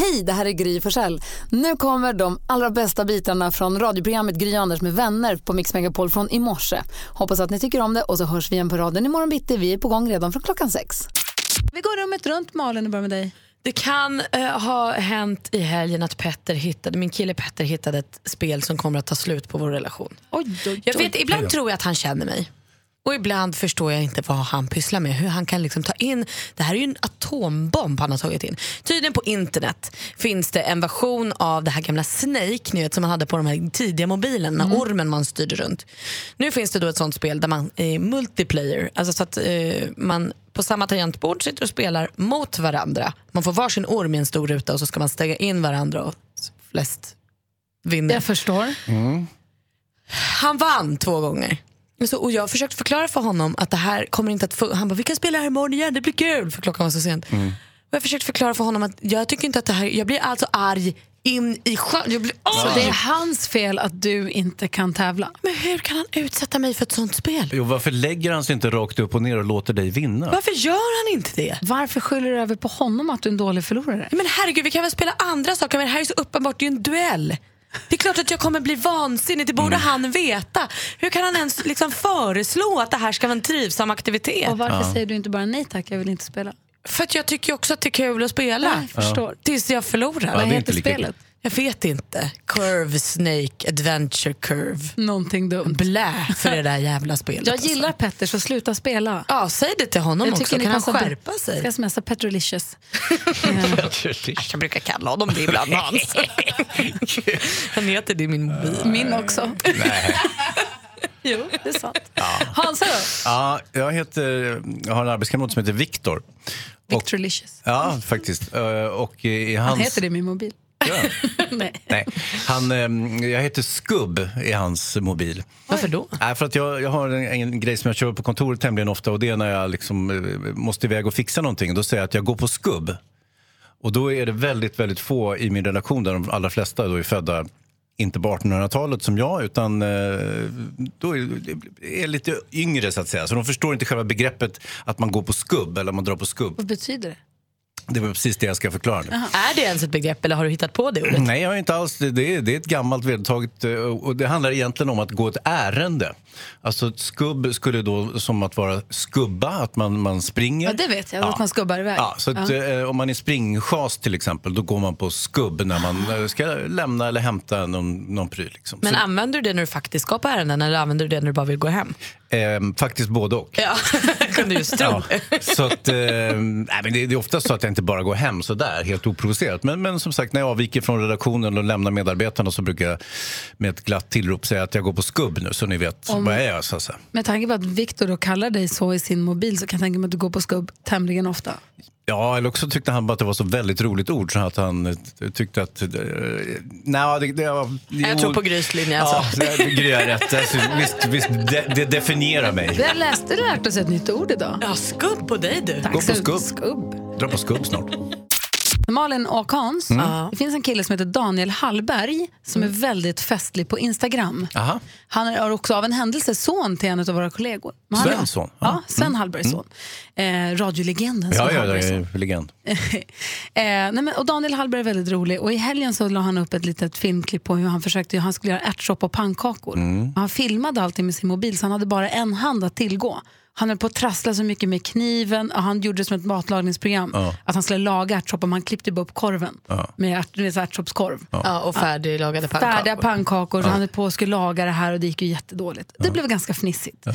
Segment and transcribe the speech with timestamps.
[0.00, 1.20] Hej, det här är Gry Forssell.
[1.50, 6.10] Nu kommer de allra bästa bitarna från radioprogrammet Gry Anders med vänner på Mix Megapol
[6.10, 6.82] från i morse.
[7.08, 9.56] Hoppas att ni tycker om det och så hörs vi igen på raden imorgon bitti.
[9.56, 11.08] Vi är på gång redan från klockan sex.
[11.72, 13.32] Vi går rummet runt, Malin, och börjar med dig.
[13.62, 18.20] Det kan eh, ha hänt i helgen att Petter hittade, min kille Petter hittade ett
[18.24, 20.16] spel som kommer att ta slut på vår relation.
[20.30, 22.50] Oj, oj, Jag vet, ibland tror jag att han känner mig.
[23.02, 25.14] Och ibland förstår jag inte vad han pysslar med.
[25.14, 28.44] Hur han kan liksom ta in, det här är ju en atombomb han har tagit
[28.44, 28.56] in.
[28.82, 33.02] Tydligen på internet finns det en version av det här gamla Snake ni vet, som
[33.02, 34.76] man hade på de här tidiga mobilerna, mm.
[34.76, 35.86] ormen man styrde runt.
[36.36, 39.88] Nu finns det då ett sånt spel där man är multiplayer, alltså så att eh,
[39.96, 43.12] man på samma tangentbord sitter och spelar mot varandra.
[43.32, 46.02] Man får varsin orm i en stor ruta och så ska man stänga in varandra
[46.02, 46.14] och
[46.70, 47.16] flest
[47.82, 48.14] vinner.
[48.14, 48.74] Jag förstår.
[48.86, 49.26] Mm.
[50.40, 51.58] Han vann två gånger.
[52.06, 54.74] Så, och jag försökte förklara för honom att det här kommer inte att funka.
[54.74, 56.50] Han bara, vi kan spela här imorgon igen, det blir kul.
[56.50, 57.32] För klockan var så sent.
[57.32, 57.48] Mm.
[57.48, 60.18] Och jag försökte förklara för honom att jag tycker inte att det här, jag blir
[60.18, 62.02] alltså arg in i sjön.
[62.06, 62.62] Jag blir, oh!
[62.62, 65.30] Så det är hans fel att du inte kan tävla?
[65.42, 67.50] Men hur kan han utsätta mig för ett sånt spel?
[67.52, 70.30] Jo, varför lägger han sig inte rakt upp och ner och låter dig vinna?
[70.30, 71.58] Varför gör han inte det?
[71.62, 74.08] Varför skyller du över på honom att du är en dålig förlorare?
[74.10, 76.66] Men herregud, vi kan väl spela andra saker, men det här är så uppenbart, det
[76.66, 77.36] är ju en duell.
[77.88, 79.80] Det är klart att jag kommer bli vansinnig, det borde mm.
[79.80, 80.68] han veta.
[80.98, 84.48] Hur kan han ens liksom föreslå att det här ska vara en trivsam aktivitet?
[84.48, 84.92] Och varför ja.
[84.92, 86.52] säger du inte bara nej tack, jag vill inte spela?
[86.84, 88.86] För att jag tycker också att det är kul att spela.
[88.94, 89.34] Jag förstår.
[89.42, 90.26] Tills jag förlorar.
[90.26, 91.16] Ja, Vad heter spelet?
[91.42, 92.30] Jag vet inte.
[92.46, 94.78] Curve Snake Adventure Curve.
[94.96, 95.74] Någonting dumt.
[95.78, 97.46] Blä för det där jävla spelet.
[97.46, 97.98] Jag gillar alltså.
[97.98, 99.24] Petter så sluta spela.
[99.28, 100.58] Ja, säg det till honom jag också.
[100.58, 101.54] Kan han skärpa sig?
[101.64, 102.76] Jag ska smsa Petrolicious.
[104.50, 105.72] jag brukar kalla honom det ibland
[107.70, 108.76] han heter det i min mobil.
[108.84, 109.50] Min också.
[109.64, 110.14] Nej.
[111.22, 111.98] Jo, det är sant.
[112.14, 112.38] Ja.
[112.54, 112.92] Hansa då?
[113.24, 116.22] Ja, jag, heter, jag har en arbetskamrat som heter Viktor.
[116.86, 117.60] Victorlicious.
[117.64, 118.42] Ja, faktiskt.
[118.92, 119.70] Och i hans...
[119.70, 120.52] Han heter det i min mobil.
[121.50, 121.72] Nej.
[121.88, 122.06] Nej.
[122.46, 125.42] Han, ehm, jag heter Skubb i hans mobil.
[125.66, 126.08] Varför då?
[126.20, 128.88] Äh, för att jag, jag har en, en, grej som jag kör på kontoret tämligen
[128.88, 131.74] ofta och det är när jag liksom, eh, måste iväg och fixa någonting.
[131.74, 132.96] Då säger jag att jag går på skubb.
[133.82, 136.94] Och då är det väldigt, väldigt få i min relation där de allra flesta då
[136.94, 137.44] är födda
[137.96, 139.88] inte på 1800-talet som jag, utan eh,
[140.98, 141.28] då är,
[141.80, 143.26] är lite yngre så att säga.
[143.26, 146.26] Så de förstår inte själva begreppet att man går på skubb eller man drar på
[146.26, 146.54] skubb.
[146.56, 147.16] Vad betyder det?
[147.90, 149.08] Det var precis det jag ska förklara nu.
[149.12, 151.22] Är det ens ett begrepp eller har du hittat på det ordet?
[151.22, 151.98] Nej, jag har inte alls.
[151.98, 155.28] Det är, det är ett gammalt vedertaget eh, och det handlar egentligen om att gå
[155.28, 156.12] ett ärende.
[156.60, 160.68] Alltså skubb skulle då som att vara skubba, att man, man springer.
[160.68, 161.28] Ja, det vet jag, ja.
[161.28, 161.98] att man skubbar iväg.
[161.98, 162.56] Ja, så att, ja.
[162.56, 166.26] eh, om man är springchas till exempel, då går man på skubb när man eh,
[166.26, 168.50] ska lämna eller hämta någon, någon pryl.
[168.54, 168.78] Liksom.
[168.82, 171.20] Men så, använder du det när du faktiskt ska på ärenden eller använder du det
[171.20, 171.94] när du bara vill gå hem?
[172.32, 173.58] Eh, faktiskt både och.
[173.62, 173.76] Ja,
[174.34, 175.02] kunde just tro.
[175.30, 178.02] Ja, så att, eh, nej, men det, det, är ofta så att jag inte bara
[178.02, 179.62] går hem så där, helt oprovocerat.
[179.62, 182.98] Men, men som sagt, när jag avviker från redaktionen och lämnar medarbetarna så brukar jag
[183.56, 186.24] med ett glatt tillrop säga att jag går på skubb nu, så ni vet Om,
[186.30, 186.64] vad jag.
[186.64, 186.98] Så att säga.
[187.10, 189.98] Med tanke på att Viktor kallar dig så i sin mobil så kan jag tänka
[189.98, 191.52] mig att du går på skubb tämligen ofta.
[192.06, 194.56] Ja, eller också tyckte han bara att det var så väldigt roligt ord så att
[194.56, 194.94] han eh,
[195.34, 195.82] tyckte att...
[195.82, 195.88] Uh,
[196.84, 199.02] nej, det, det, ja, jag tror på Grys linje.
[199.02, 199.42] Alltså.
[199.42, 200.34] Ja, Gry har rätt.
[200.34, 202.74] Alltså, visst, visst det, det, definierar mig.
[202.76, 204.58] Vi har läst, lärt oss ett nytt ord idag.
[204.60, 205.82] Ja, skubb på dig du.
[205.82, 206.40] Tack, Gå på skubb.
[206.40, 207.18] skubb.
[207.18, 207.90] Dra på skubb snart.
[208.90, 210.30] Malin och Hans, mm.
[210.30, 212.74] det finns en kille som heter Daniel Hallberg som mm.
[212.74, 214.46] är väldigt festlig på Instagram.
[214.54, 214.80] Aha.
[215.08, 217.72] Han är också av en händelse son till en av våra kollegor.
[218.04, 218.50] Svens son?
[218.58, 219.18] Ja, Sven mm.
[219.18, 219.64] Hallbergs son.
[220.14, 221.64] Eh, radiolegenden Ja, ja,
[222.14, 222.52] legend.
[222.64, 222.72] eh,
[223.54, 226.54] nej, men, och Daniel Hallberg är väldigt rolig och i helgen så la han upp
[226.54, 229.76] ett litet filmklipp på hur han försökte, han skulle göra ärtsoppa och pannkakor.
[229.76, 230.12] Mm.
[230.16, 233.20] Han filmade allting med sin mobil så han hade bara en hand att tillgå.
[233.52, 236.24] Han höll på att trassla så mycket med kniven och han gjorde det som ett
[236.24, 237.10] matlagningsprogram.
[237.14, 237.34] Ja.
[237.44, 239.88] Att han skulle laga ärtsoppa, man klippte upp korven ja.
[239.96, 241.18] med, ärt, med ärtsopskorv.
[241.30, 241.60] Ja.
[241.60, 242.76] och färdiglagade pannkakor.
[242.76, 243.68] Färdiga pannkakor, ja.
[243.68, 245.92] han höll på att skulle laga det här och det gick ju jättedåligt.
[245.98, 247.06] Det blev ganska fnissigt.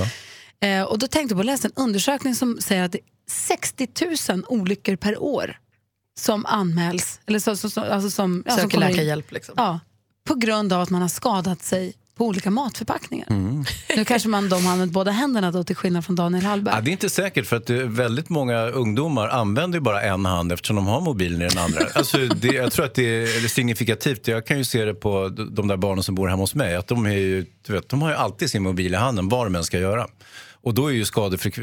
[0.60, 3.04] Eh, och då tänkte jag på att läsa en undersökning som säger att det är
[3.30, 3.88] 60
[4.30, 5.60] 000 olyckor per år
[6.20, 7.20] som anmäls.
[7.26, 9.32] Eller så, så, så, alltså som, Söker som läkarhjälp.
[9.32, 9.54] Liksom.
[9.58, 9.80] Ja,
[10.28, 13.28] på grund av att man har skadat sig på olika matförpackningar.
[13.30, 13.66] Mm.
[13.96, 16.76] Nu kanske man de har använt båda händerna då, till skillnad från Daniel Hallberg.
[16.76, 20.76] Ja, det är inte säkert för att väldigt många ungdomar använder bara en hand eftersom
[20.76, 21.82] de har mobilen i den andra.
[21.94, 24.28] alltså, det, jag tror att det är signifikativt.
[24.28, 26.76] Jag kan ju se det på de där barnen som bor hemma hos mig.
[26.76, 29.56] Att de, är ju, vet, de har ju alltid sin mobil i handen, vad de
[29.56, 30.08] än ska göra.
[30.66, 31.06] Och då är ju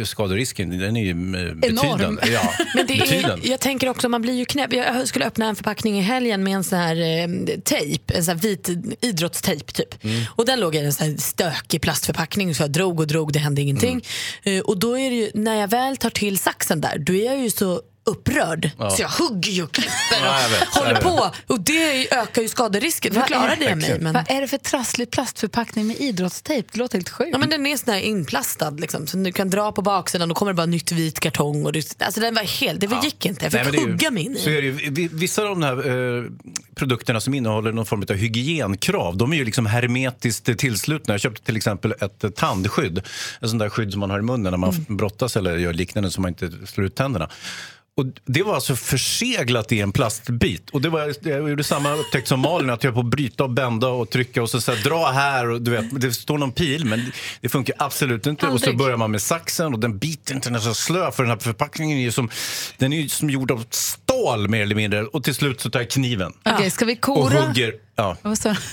[0.05, 2.23] skaderisken den är ju eh, betydande.
[2.33, 4.73] Ja, Men det är, jag tänker också, man blir ju knäpp.
[4.73, 8.37] Jag skulle öppna en förpackning i helgen med en sån här eh, tejp, en sån
[8.37, 8.69] vit
[9.01, 10.05] idrottstejp typ.
[10.05, 10.25] Mm.
[10.29, 13.39] Och den låg i en sån här stökig plastförpackning så jag drog och drog, det
[13.39, 14.05] hände ingenting.
[14.43, 14.59] Mm.
[14.59, 17.25] Uh, och då är det ju, när jag väl tar till saxen där, då är
[17.25, 18.71] jag ju så upprörd.
[18.97, 21.31] Så jag hugger ju och klipper och Ja, vet, håller på.
[21.47, 23.99] Och det ökar ju skaderisken, förklarade jag mig.
[24.01, 26.69] Men, Vad är det för trasslig plastförpackning med idrottstejp?
[26.73, 27.31] Det låter helt sjukt.
[27.33, 30.29] ja, men den är sån här inplastad, liksom, så du kan dra på baksidan och
[30.29, 31.67] då kommer det bara nytt vit kartong.
[31.67, 34.23] Och det, alltså den var helt, det gick inte, jag fick Nej, ju- hugga mig
[34.23, 34.91] in så är det ju.
[34.91, 35.77] Vi- Vissa av de här
[36.19, 36.25] eh,
[36.75, 41.15] produkterna som innehåller någon form av hygienkrav, de är ju liksom hermetiskt tillslutna.
[41.15, 43.03] Jag köpte till exempel ett tandskydd,
[43.41, 44.97] en sån där skydd som man har i munnen när man Mm.
[44.97, 47.29] brottas eller gör liknande så man inte slår ut tänderna.
[48.03, 50.71] Och det var alltså förseglat i en plastbit.
[50.71, 53.45] Och det var, jag gjorde samma upptäckt som Malin, att jag höll på att bryta
[53.45, 56.39] och bända och trycka och så, så här, dra här och du vet, det står
[56.39, 58.47] någon pil men det funkar absolut inte.
[58.47, 58.79] Och så Aldrig.
[58.79, 61.39] börjar man med saxen och den biter inte, den är så slö för den här
[61.39, 62.31] förpackningen är ju som,
[62.79, 65.05] den är ju som gjord av stål mer eller mindre.
[65.05, 67.47] Och till slut så tar jag kniven Okej, ska vi och kora?
[67.47, 68.17] hugger, ja,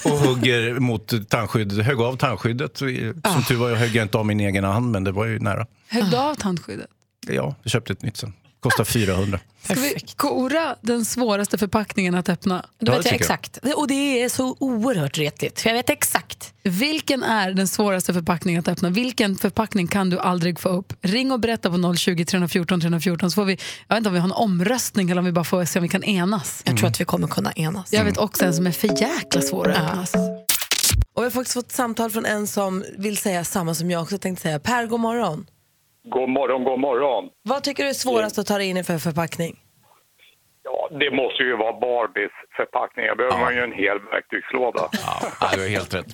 [0.05, 2.77] och hugger mot tandskyddet, högg av tandskyddet.
[2.77, 5.39] Som tur var jag högg jag inte av min egen hand men det var ju
[5.39, 5.65] nära.
[5.87, 6.87] Högg du av tandskyddet?
[7.27, 8.33] Ja, jag köpte ett nytt sen.
[8.59, 9.39] Kostar 400.
[9.63, 12.65] Ska vi kora den svåraste förpackningen att öppna?
[12.79, 13.57] Då vet jag exakt.
[13.75, 16.53] Och det är så oerhört retigt, för jag vet exakt.
[16.63, 18.89] Vilken är den svåraste förpackningen att öppna?
[18.89, 20.93] Vilken förpackning kan du aldrig få upp?
[21.01, 23.57] Ring och berätta på 020 314 314 så får vi,
[23.87, 25.83] jag vet inte om vi har en omröstning eller om vi bara får se om
[25.83, 26.61] vi kan enas.
[26.65, 27.93] Jag tror att vi kommer kunna enas.
[27.93, 30.05] Jag vet också en som är för jäkla svår att öppna.
[31.13, 34.17] Och jag har faktiskt fått samtal från en som vill säga samma som jag också
[34.17, 34.59] tänkte säga.
[34.59, 35.45] Per, god morgon.
[36.03, 37.29] God morgon, god morgon.
[37.43, 39.59] Vad tycker du är svårast att ta dig in i för förpackning?
[40.63, 43.15] Ja, det måste ju vara Barbies förpackningar.
[43.15, 44.89] behöver man ju en hel verktygslåda.
[45.41, 46.05] Ja, du har helt rätt.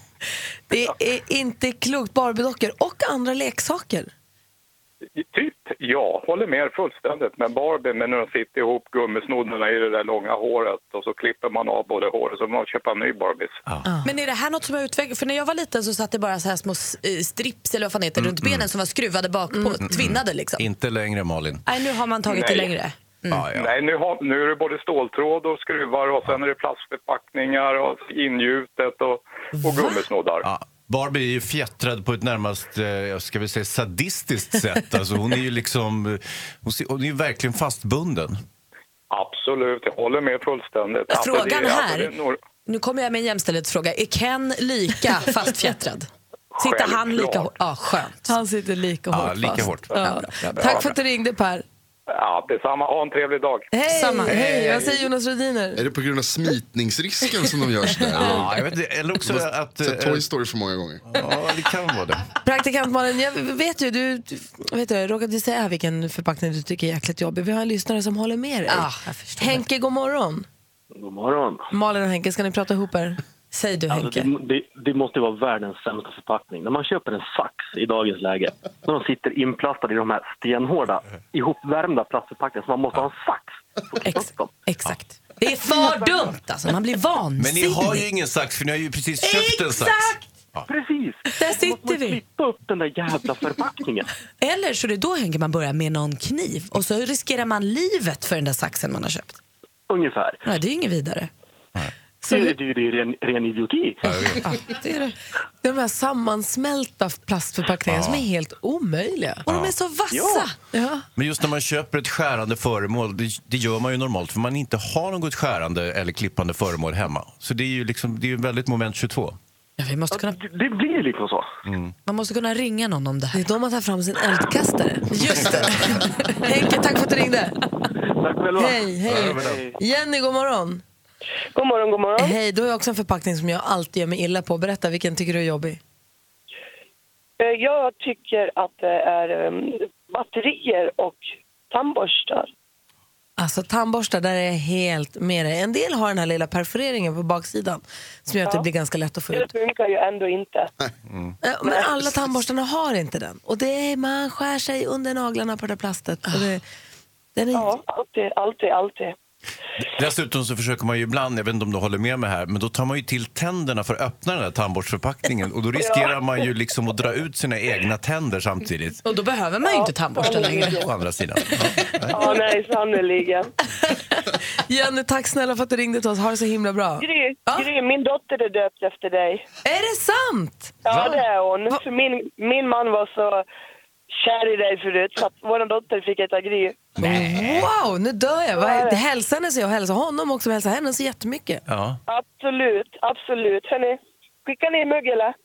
[0.67, 2.13] Det är inte klokt.
[2.13, 4.05] Barbiedockor och andra leksaker.
[5.13, 7.33] Typ, ja, håller med fullständigt.
[7.37, 11.13] Men Barbie, men när de sitter ihop gummisnoddarna i det där långa håret och så
[11.13, 13.55] klipper man av både håret så man köpa en ny Barbies.
[14.07, 15.19] Men är det här något som har utvecklats?
[15.19, 17.85] För när jag var liten så satt det bara så här små eh, strips eller
[17.85, 20.57] vad fan heter det, runt benen som var skruvade bak på, tvinnade liksom.
[20.61, 21.57] Inte längre Malin.
[21.67, 22.67] Nej, nu har man tagit det Nej.
[22.67, 22.85] längre.
[23.21, 23.61] Ja, ja.
[23.63, 27.73] Nej, nu, har, nu är det både ståltråd och skruvar och sen är det plastförpackningar
[27.85, 29.17] och ingjutet och,
[29.65, 30.41] och gummisnoddar.
[30.43, 30.59] Ja.
[30.87, 34.95] Barbie är ju fjättrad på ett närmast, eh, jag ska väl säga sadistiskt sätt.
[34.95, 36.19] Alltså hon är ju liksom, eh,
[36.89, 38.37] hon är ju verkligen fastbunden.
[39.09, 41.11] Absolut, jag håller med fullständigt.
[41.11, 42.11] Alltså, Frågan alltså, här,
[42.67, 43.93] nu kommer jag med en jämställdhetsfråga.
[43.93, 46.05] Är Ken lika fastfjättrad?
[46.63, 47.55] Sitter han lika hårt?
[47.59, 48.27] Ja, skönt.
[48.27, 49.67] Han sitter lika Ja, hårt lika fast.
[49.67, 49.85] hårt.
[49.89, 49.95] Ja.
[50.41, 50.63] bra, bra.
[50.63, 51.63] Tack för att du ringde Per.
[52.07, 52.85] Ja, detsamma.
[52.85, 53.59] Ha en trevlig dag.
[53.71, 54.01] Hej!
[54.01, 54.23] Samma.
[54.23, 54.73] Hej!
[54.73, 55.69] Vad säger Jonas Rhodiner?
[55.79, 58.11] Är det på grund av smitningsrisken som de gör sådär?
[58.13, 59.77] Ja, jag vet, inte, eller också att...
[59.77, 60.99] Sett eh, Toy Story för många gånger.
[61.13, 62.17] Ja, det kan vara det.
[62.45, 64.37] Praktikant Malin, jag vet ju, du, du
[64.75, 67.43] vet du, jag råkade säga vilken förpackning du tycker är jäkligt jobbig.
[67.45, 68.71] Vi har en lyssnare som håller med dig.
[68.77, 69.45] Ja, jag förstår.
[69.45, 70.47] Henke, god morgon.
[71.01, 71.57] God morgon.
[71.71, 73.17] Malin och Henke, ska ni prata ihop er?
[73.61, 74.45] Säg du Alltså, Henke.
[74.47, 76.63] det, det, det måste vara världens sämsta förpackning.
[76.63, 78.49] När man köper en sax i dagens läge,
[78.87, 83.17] när de sitter inplastade i de här stenhårda, ihopvärmda plastförpackningarna, så man måste ha en
[83.29, 83.43] sax
[84.05, 84.33] Ex
[84.65, 85.21] exakt.
[85.39, 87.69] Det är för dumt alltså, man blir Men ni vansinnig.
[87.69, 89.91] har ju ingen sax för ni har ju precis köpt en sax.
[90.67, 91.15] Precis!
[91.39, 92.07] Där Då måste sitter man vi.
[92.09, 94.05] klippa upp den där jävla förpackningen.
[94.39, 97.61] Eller så är det då Henke man börjar med någon kniv och så riskerar man
[97.73, 99.35] livet för den där saxen man har köpt.
[99.93, 100.31] Ungefär.
[100.45, 101.29] Nej, det är ju inget vidare.
[102.29, 103.95] Det, det, det är ren, ren idioti.
[104.01, 104.11] Ja,
[104.83, 105.11] det är det.
[105.61, 109.33] De här sammansmälta plastförpackningarna som är helt omöjliga.
[109.45, 110.49] Och de är så vassa.
[110.71, 111.01] Ja.
[111.15, 114.39] Men just när man köper ett skärande föremål, det, det gör man ju normalt för
[114.39, 117.25] man inte har något skärande eller klippande föremål hemma.
[117.39, 119.33] Så det är ju liksom, det är väldigt moment 22.
[119.77, 121.43] Ja, vi måste kunna, Det, det blir liksom så.
[122.05, 123.39] man måste kunna ringa någon om det Det här.
[123.39, 124.99] är då man tar fram sin eldkastare.
[125.11, 125.65] Just det.
[126.45, 127.51] Henke, tack för att du ringde.
[127.61, 128.61] Tack själva.
[128.61, 129.73] Hej, hej.
[129.79, 130.81] Jenny, god morgon.
[131.53, 132.27] God morgon, god morgon.
[132.29, 134.57] Hej, du har också en förpackning som jag alltid gör mig illa på.
[134.57, 135.81] Berätta, vilken tycker du är jobbig?
[137.43, 139.71] Eh, Jag tycker att det är em,
[140.13, 141.15] batterier och
[141.71, 142.45] tandborstar.
[143.41, 145.61] Alltså tandborstar, där är jag helt med dig.
[145.61, 147.81] En del har den här lilla perforeringen på baksidan
[148.23, 149.51] som gör att det blir ganska lätt att få Det ut.
[149.51, 150.67] funkar ju ändå inte.
[151.43, 153.39] Eh, Men alla tandborstarna har inte den.
[153.43, 156.25] Och det är, man skär sig under naglarna på det där plastet.
[156.25, 156.61] Och det,
[157.35, 159.07] den är, Ja, alltid, alltid, alltid.
[159.99, 162.45] Dessutom så försöker man ju ibland, jag vet inte om du håller med mig här,
[162.45, 165.71] men då tar man ju till tänderna för att öppna den här tandborstförpackningen och då
[165.71, 169.01] riskerar man ju liksom att dra ut sina egna tänder samtidigt.
[169.07, 170.67] Och då behöver man ju inte tandborsta längre.
[170.85, 171.37] Å andra sidan.
[172.09, 173.45] Ja, nej, sannerligen.
[174.67, 176.19] Jenny, tack snälla för att du ringde till oss.
[176.19, 176.99] Ha det så himla bra.
[176.99, 177.57] Gry, Ja.
[177.63, 179.47] Gry, min dotter är döpt efter dig.
[179.63, 180.73] Är det sant?
[180.83, 181.79] Ja, det är hon.
[181.83, 182.13] För min,
[182.51, 183.43] min man var så
[184.25, 186.63] kär i dig förut så att vår dotter fick heta Gry.
[187.65, 188.55] Wow, nu dör jag.
[188.57, 190.51] Vad- Hälsa henne så jag hälsar honom också.
[190.51, 191.63] Hälsa henne så jättemycket.
[191.67, 191.97] Ja.
[192.05, 193.65] Absolut, absolut.
[193.71, 193.97] Hörni,
[194.45, 195.33] skickar ni mugg eller?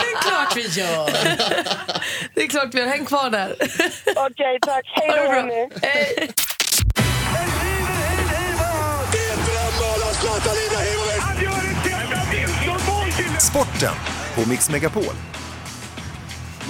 [0.00, 1.06] Det är klart vi gör.
[2.34, 2.86] Det är klart vi gör.
[2.86, 3.50] Häng kvar där.
[4.16, 4.84] Okej, tack.
[4.94, 5.68] Hej då, hörni.
[5.82, 6.30] Hej.
[13.40, 13.94] Sporten
[14.34, 15.04] på Mix Megapol.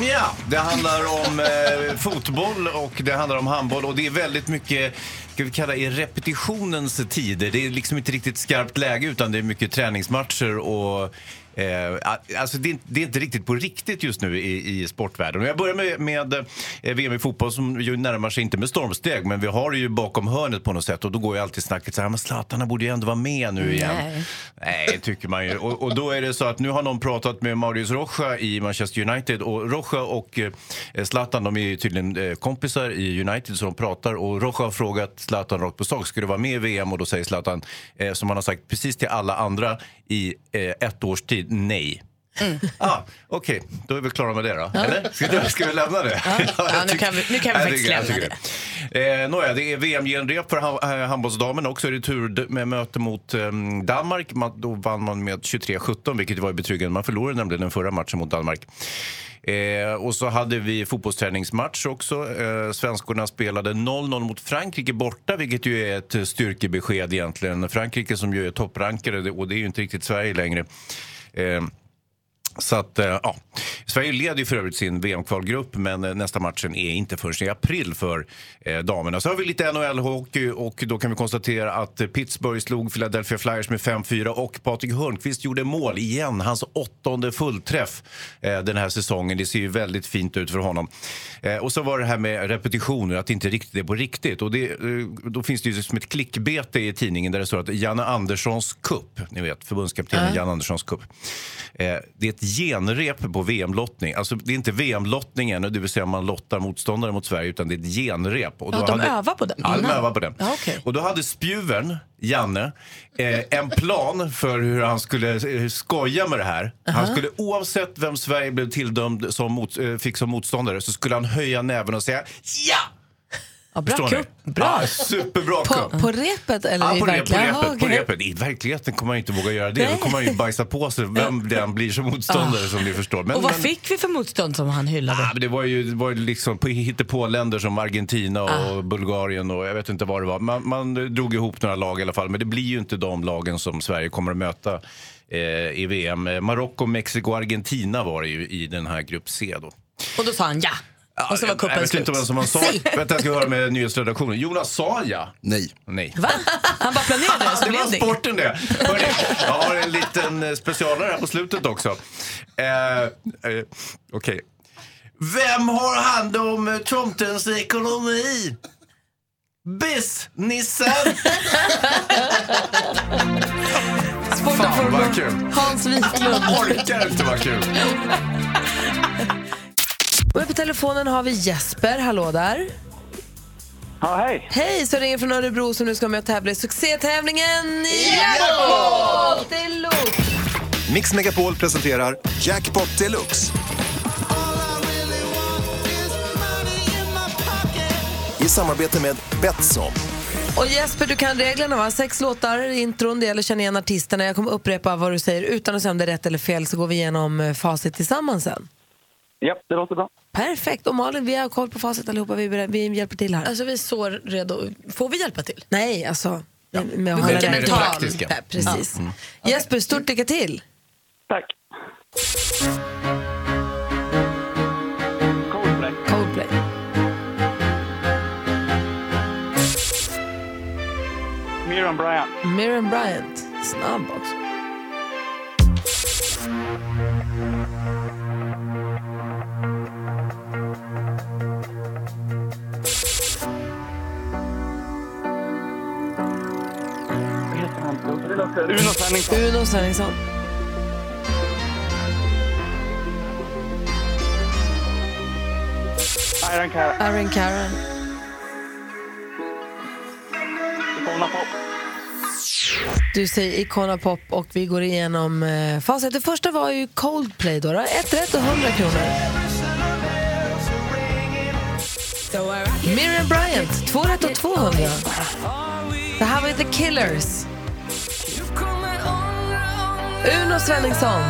[0.02, 4.49] Ja, det handlar om eh, fotboll och det handlar om handboll och det är väldigt
[4.49, 4.95] mycket
[5.35, 7.50] ska vi kalla i repetitionens tider.
[7.50, 11.14] Det är liksom inte riktigt skarpt läge utan det är mycket träningsmatcher och
[11.61, 14.88] Eh, alltså det, är, inte- det är inte riktigt på riktigt just nu i, i
[14.88, 15.43] sportvärlden.
[15.43, 16.35] Jag börjar med, med
[16.83, 19.79] eh, VM i fotboll som ju närmar sig, inte med stormsteg, men vi har det
[19.79, 21.05] ju bakom hörnet på något sätt.
[21.05, 23.55] Och då går ju alltid snacket så här, men Zlatan borde ju ändå vara med
[23.55, 23.95] nu igen.
[23.99, 24.25] Nej.
[24.61, 25.57] Nej, tycker man ju.
[25.57, 28.61] Och, och då är det så att nu har någon pratat med Marius Rocha i
[28.61, 33.64] Manchester United och Rocha och eh, Zlatan de är tydligen eh, kompisar i United så
[33.64, 36.59] de pratar och Rocha har frågat Zlatan rakt på sak, ska du vara med i
[36.59, 36.93] VM?
[36.93, 37.62] Och då säger Zlatan,
[37.97, 42.02] eh, som han har sagt precis till alla andra i eh, ett års tid, nej.
[42.78, 44.71] Ah, Okej, då är vi klara med det då.
[44.78, 45.09] Eller?
[45.12, 46.23] Ska, ska vi lämna det?
[46.25, 48.28] Ja, jag nu kan vi- nu kan vi faktiskt lämna tycker
[48.90, 49.23] det.
[49.23, 50.57] Eh, nåja, det är VM-genrep för
[51.02, 51.88] eh, handbollsdamen också.
[51.90, 53.50] Retur med möte mot eh,
[53.85, 54.33] Danmark.
[54.35, 56.92] Man, då vann man med 23-17, vilket var betryggande.
[56.92, 58.61] Man förlorade nämligen den förra matchen mot Danmark.
[59.42, 62.14] Eh, och så hade vi fotbollsträningsmatch också.
[62.40, 67.69] Eh, svenskorna spelade 0-0 mot Frankrike borta, vilket ju är ett styrkebesked egentligen.
[67.69, 70.64] Frankrike som ju är topprankade det- och det är ju inte riktigt Sverige längre.
[71.33, 71.61] Eh,
[72.61, 73.37] så att, eh, ja.
[73.87, 77.50] Sverige leder ju för övrigt sin VM-kvalgrupp men eh, nästa matchen är inte förrän i
[77.50, 78.26] april för
[78.61, 79.21] eh, damerna.
[79.21, 83.71] Så har vi lite NHL-hockey och då kan vi konstatera att Pittsburgh slog Philadelphia Flyers
[83.71, 86.40] med 5-4 och Patrik Hörnqvist gjorde mål igen.
[86.40, 88.02] Hans åttonde fullträff
[88.40, 89.38] eh, den här säsongen.
[89.38, 90.88] Det ser ju väldigt fint ut för honom.
[91.43, 94.43] Eh, och så var det här med repetitioner, att det inte riktigt är på riktigt.
[94.43, 94.76] Och det,
[95.25, 98.73] då finns det ju som ett klickbete i tidningen där det står att Janne Anderssons
[98.73, 100.85] cup, ni vet förbundskaptenen Janne Anderssons.
[101.75, 104.14] Eh, det är ett genrep på VM-lottning.
[104.14, 107.75] Alltså, det är inte VM-lottningen, det vill säga man lottar motståndare mot Sverige, utan det
[107.75, 108.62] är ett genrep.
[108.62, 109.90] Och Ja, de övar på den Ja, de innan.
[109.90, 110.35] övar på den.
[110.38, 110.78] Ja, okej.
[110.85, 112.73] Och då hade spjuven, Janne,
[113.19, 116.73] eh, en plan för hur han skulle eh, skoja med det här.
[116.87, 121.14] Han skulle oavsett vem Sverige blev tildömd som mot, eh, fick som motståndare så skulle
[121.14, 122.23] han höja näven och säga
[122.69, 122.76] ja!
[123.75, 124.23] Ja, bra Förstår ni?
[124.23, 124.55] kupp.
[124.55, 124.79] Bra.
[124.81, 126.00] Ja, superbra På, kupp.
[126.03, 127.62] på repet eller Ja, i på, rep, på, verkligheten?
[127.65, 128.21] repet, på repet.
[128.23, 129.83] I verkligheten kommer man inte våga göra det.
[129.83, 129.93] Nej.
[129.93, 133.23] Då kommer man ju bajsa på sig vem den blir som motståndare som ni förstår.
[133.25, 135.31] Men, Och vad men- fick vi för motstånd som han hyllade?
[135.33, 139.67] Men det var ju, det var ju liksom på hittepå-länder som Argentina och Bulgarien och
[139.67, 140.39] jag vet inte vad det var.
[140.39, 143.25] Man, man drog ihop några lag i alla fall, men det blir ju inte de
[143.25, 144.75] lagen som Sverige kommer att möta
[145.31, 145.39] eh,
[145.81, 146.29] i VM.
[146.45, 149.71] Marocko, Mexiko Argentina var det ju i den här grupp C då.
[150.19, 150.71] Och då sa han ja.
[151.31, 152.00] Och så var jag kuppen vet slut.
[152.00, 152.61] inte vem som han sa.
[152.97, 154.39] Vänta, jag ska höra med nyhetsredaktionen.
[154.39, 155.35] Jonas sa ja.
[155.41, 155.75] Nej.
[155.87, 156.15] Nej.
[156.19, 156.31] Va?
[156.79, 158.59] Han bara planerade det så det blev var det sporten det.
[158.87, 159.05] Hörrni,
[159.47, 161.89] jag har en liten eh, specialare här på slutet också.
[162.57, 163.09] Eh, eh,
[164.12, 164.41] Okej.
[165.35, 168.57] Vem har hand om eh, tomtens ekonomi?
[169.81, 170.87] Businessen!
[174.37, 175.33] Sporten Fan, vad kul.
[175.55, 176.45] Hans Wiklund.
[176.45, 177.65] Jag orkar inte vad kul.
[180.35, 181.99] Och på telefonen har vi Jesper.
[181.99, 182.67] Hallå där.
[184.01, 184.49] Ja, hej.
[184.51, 187.85] Hej, så ringer från Örebro som nu ska med och tävla i succétävlingen
[188.17, 190.23] Jackpot Deluxe.
[190.95, 193.53] Mix Megapol presenterar Jackpot Deluxe.
[198.39, 199.93] I samarbete med Betsson.
[200.57, 201.91] Och Jesper, du kan reglerna va?
[201.91, 204.25] Sex låtar intron, det gäller att känna igen artisterna.
[204.25, 206.67] Jag kommer upprepa vad du säger utan att säga om det är rätt eller fel
[206.67, 208.69] så går vi igenom eh, facit tillsammans sen.
[209.42, 210.09] Ja, det låter bra.
[210.32, 210.87] Perfekt.
[210.87, 212.35] Och Malin, vi har koll på facit allihopa.
[212.35, 213.44] Vi, vi hjälper till här.
[213.44, 214.61] Alltså vi är så redo.
[214.92, 215.64] Får vi hjälpa till?
[215.68, 216.42] Nej, alltså.
[216.73, 218.28] Med, med att Vi hålla med det mental praktiska.
[218.28, 218.49] pepp.
[218.49, 218.97] Precis.
[219.44, 220.62] Jesper, stort lycka till.
[221.28, 221.44] Tack.
[225.52, 225.92] Coldplay.
[226.09, 226.47] Coldplay.
[231.68, 232.30] Miriam Bryant.
[232.56, 233.38] Miriam Bryant.
[233.64, 234.35] Snabb också.
[248.40, 249.38] Uno Svenningsson.
[249.38, 250.12] Uno Svenningsson.
[256.54, 256.92] Iron Cara.
[256.99, 257.70] Aaron Caron.
[261.02, 261.47] Icona Pop.
[263.14, 266.12] Du säger Icona Pop och vi går igenom eh, facit.
[266.12, 267.73] Det första var ju Coldplay då.
[267.73, 267.80] då.
[267.80, 269.40] Ett rätt och 100 kronor.
[272.97, 274.78] Miriam Bryant, två rätt och 200.
[276.18, 277.44] Det här var The Killers.
[280.25, 281.23] Uno Svenningsson.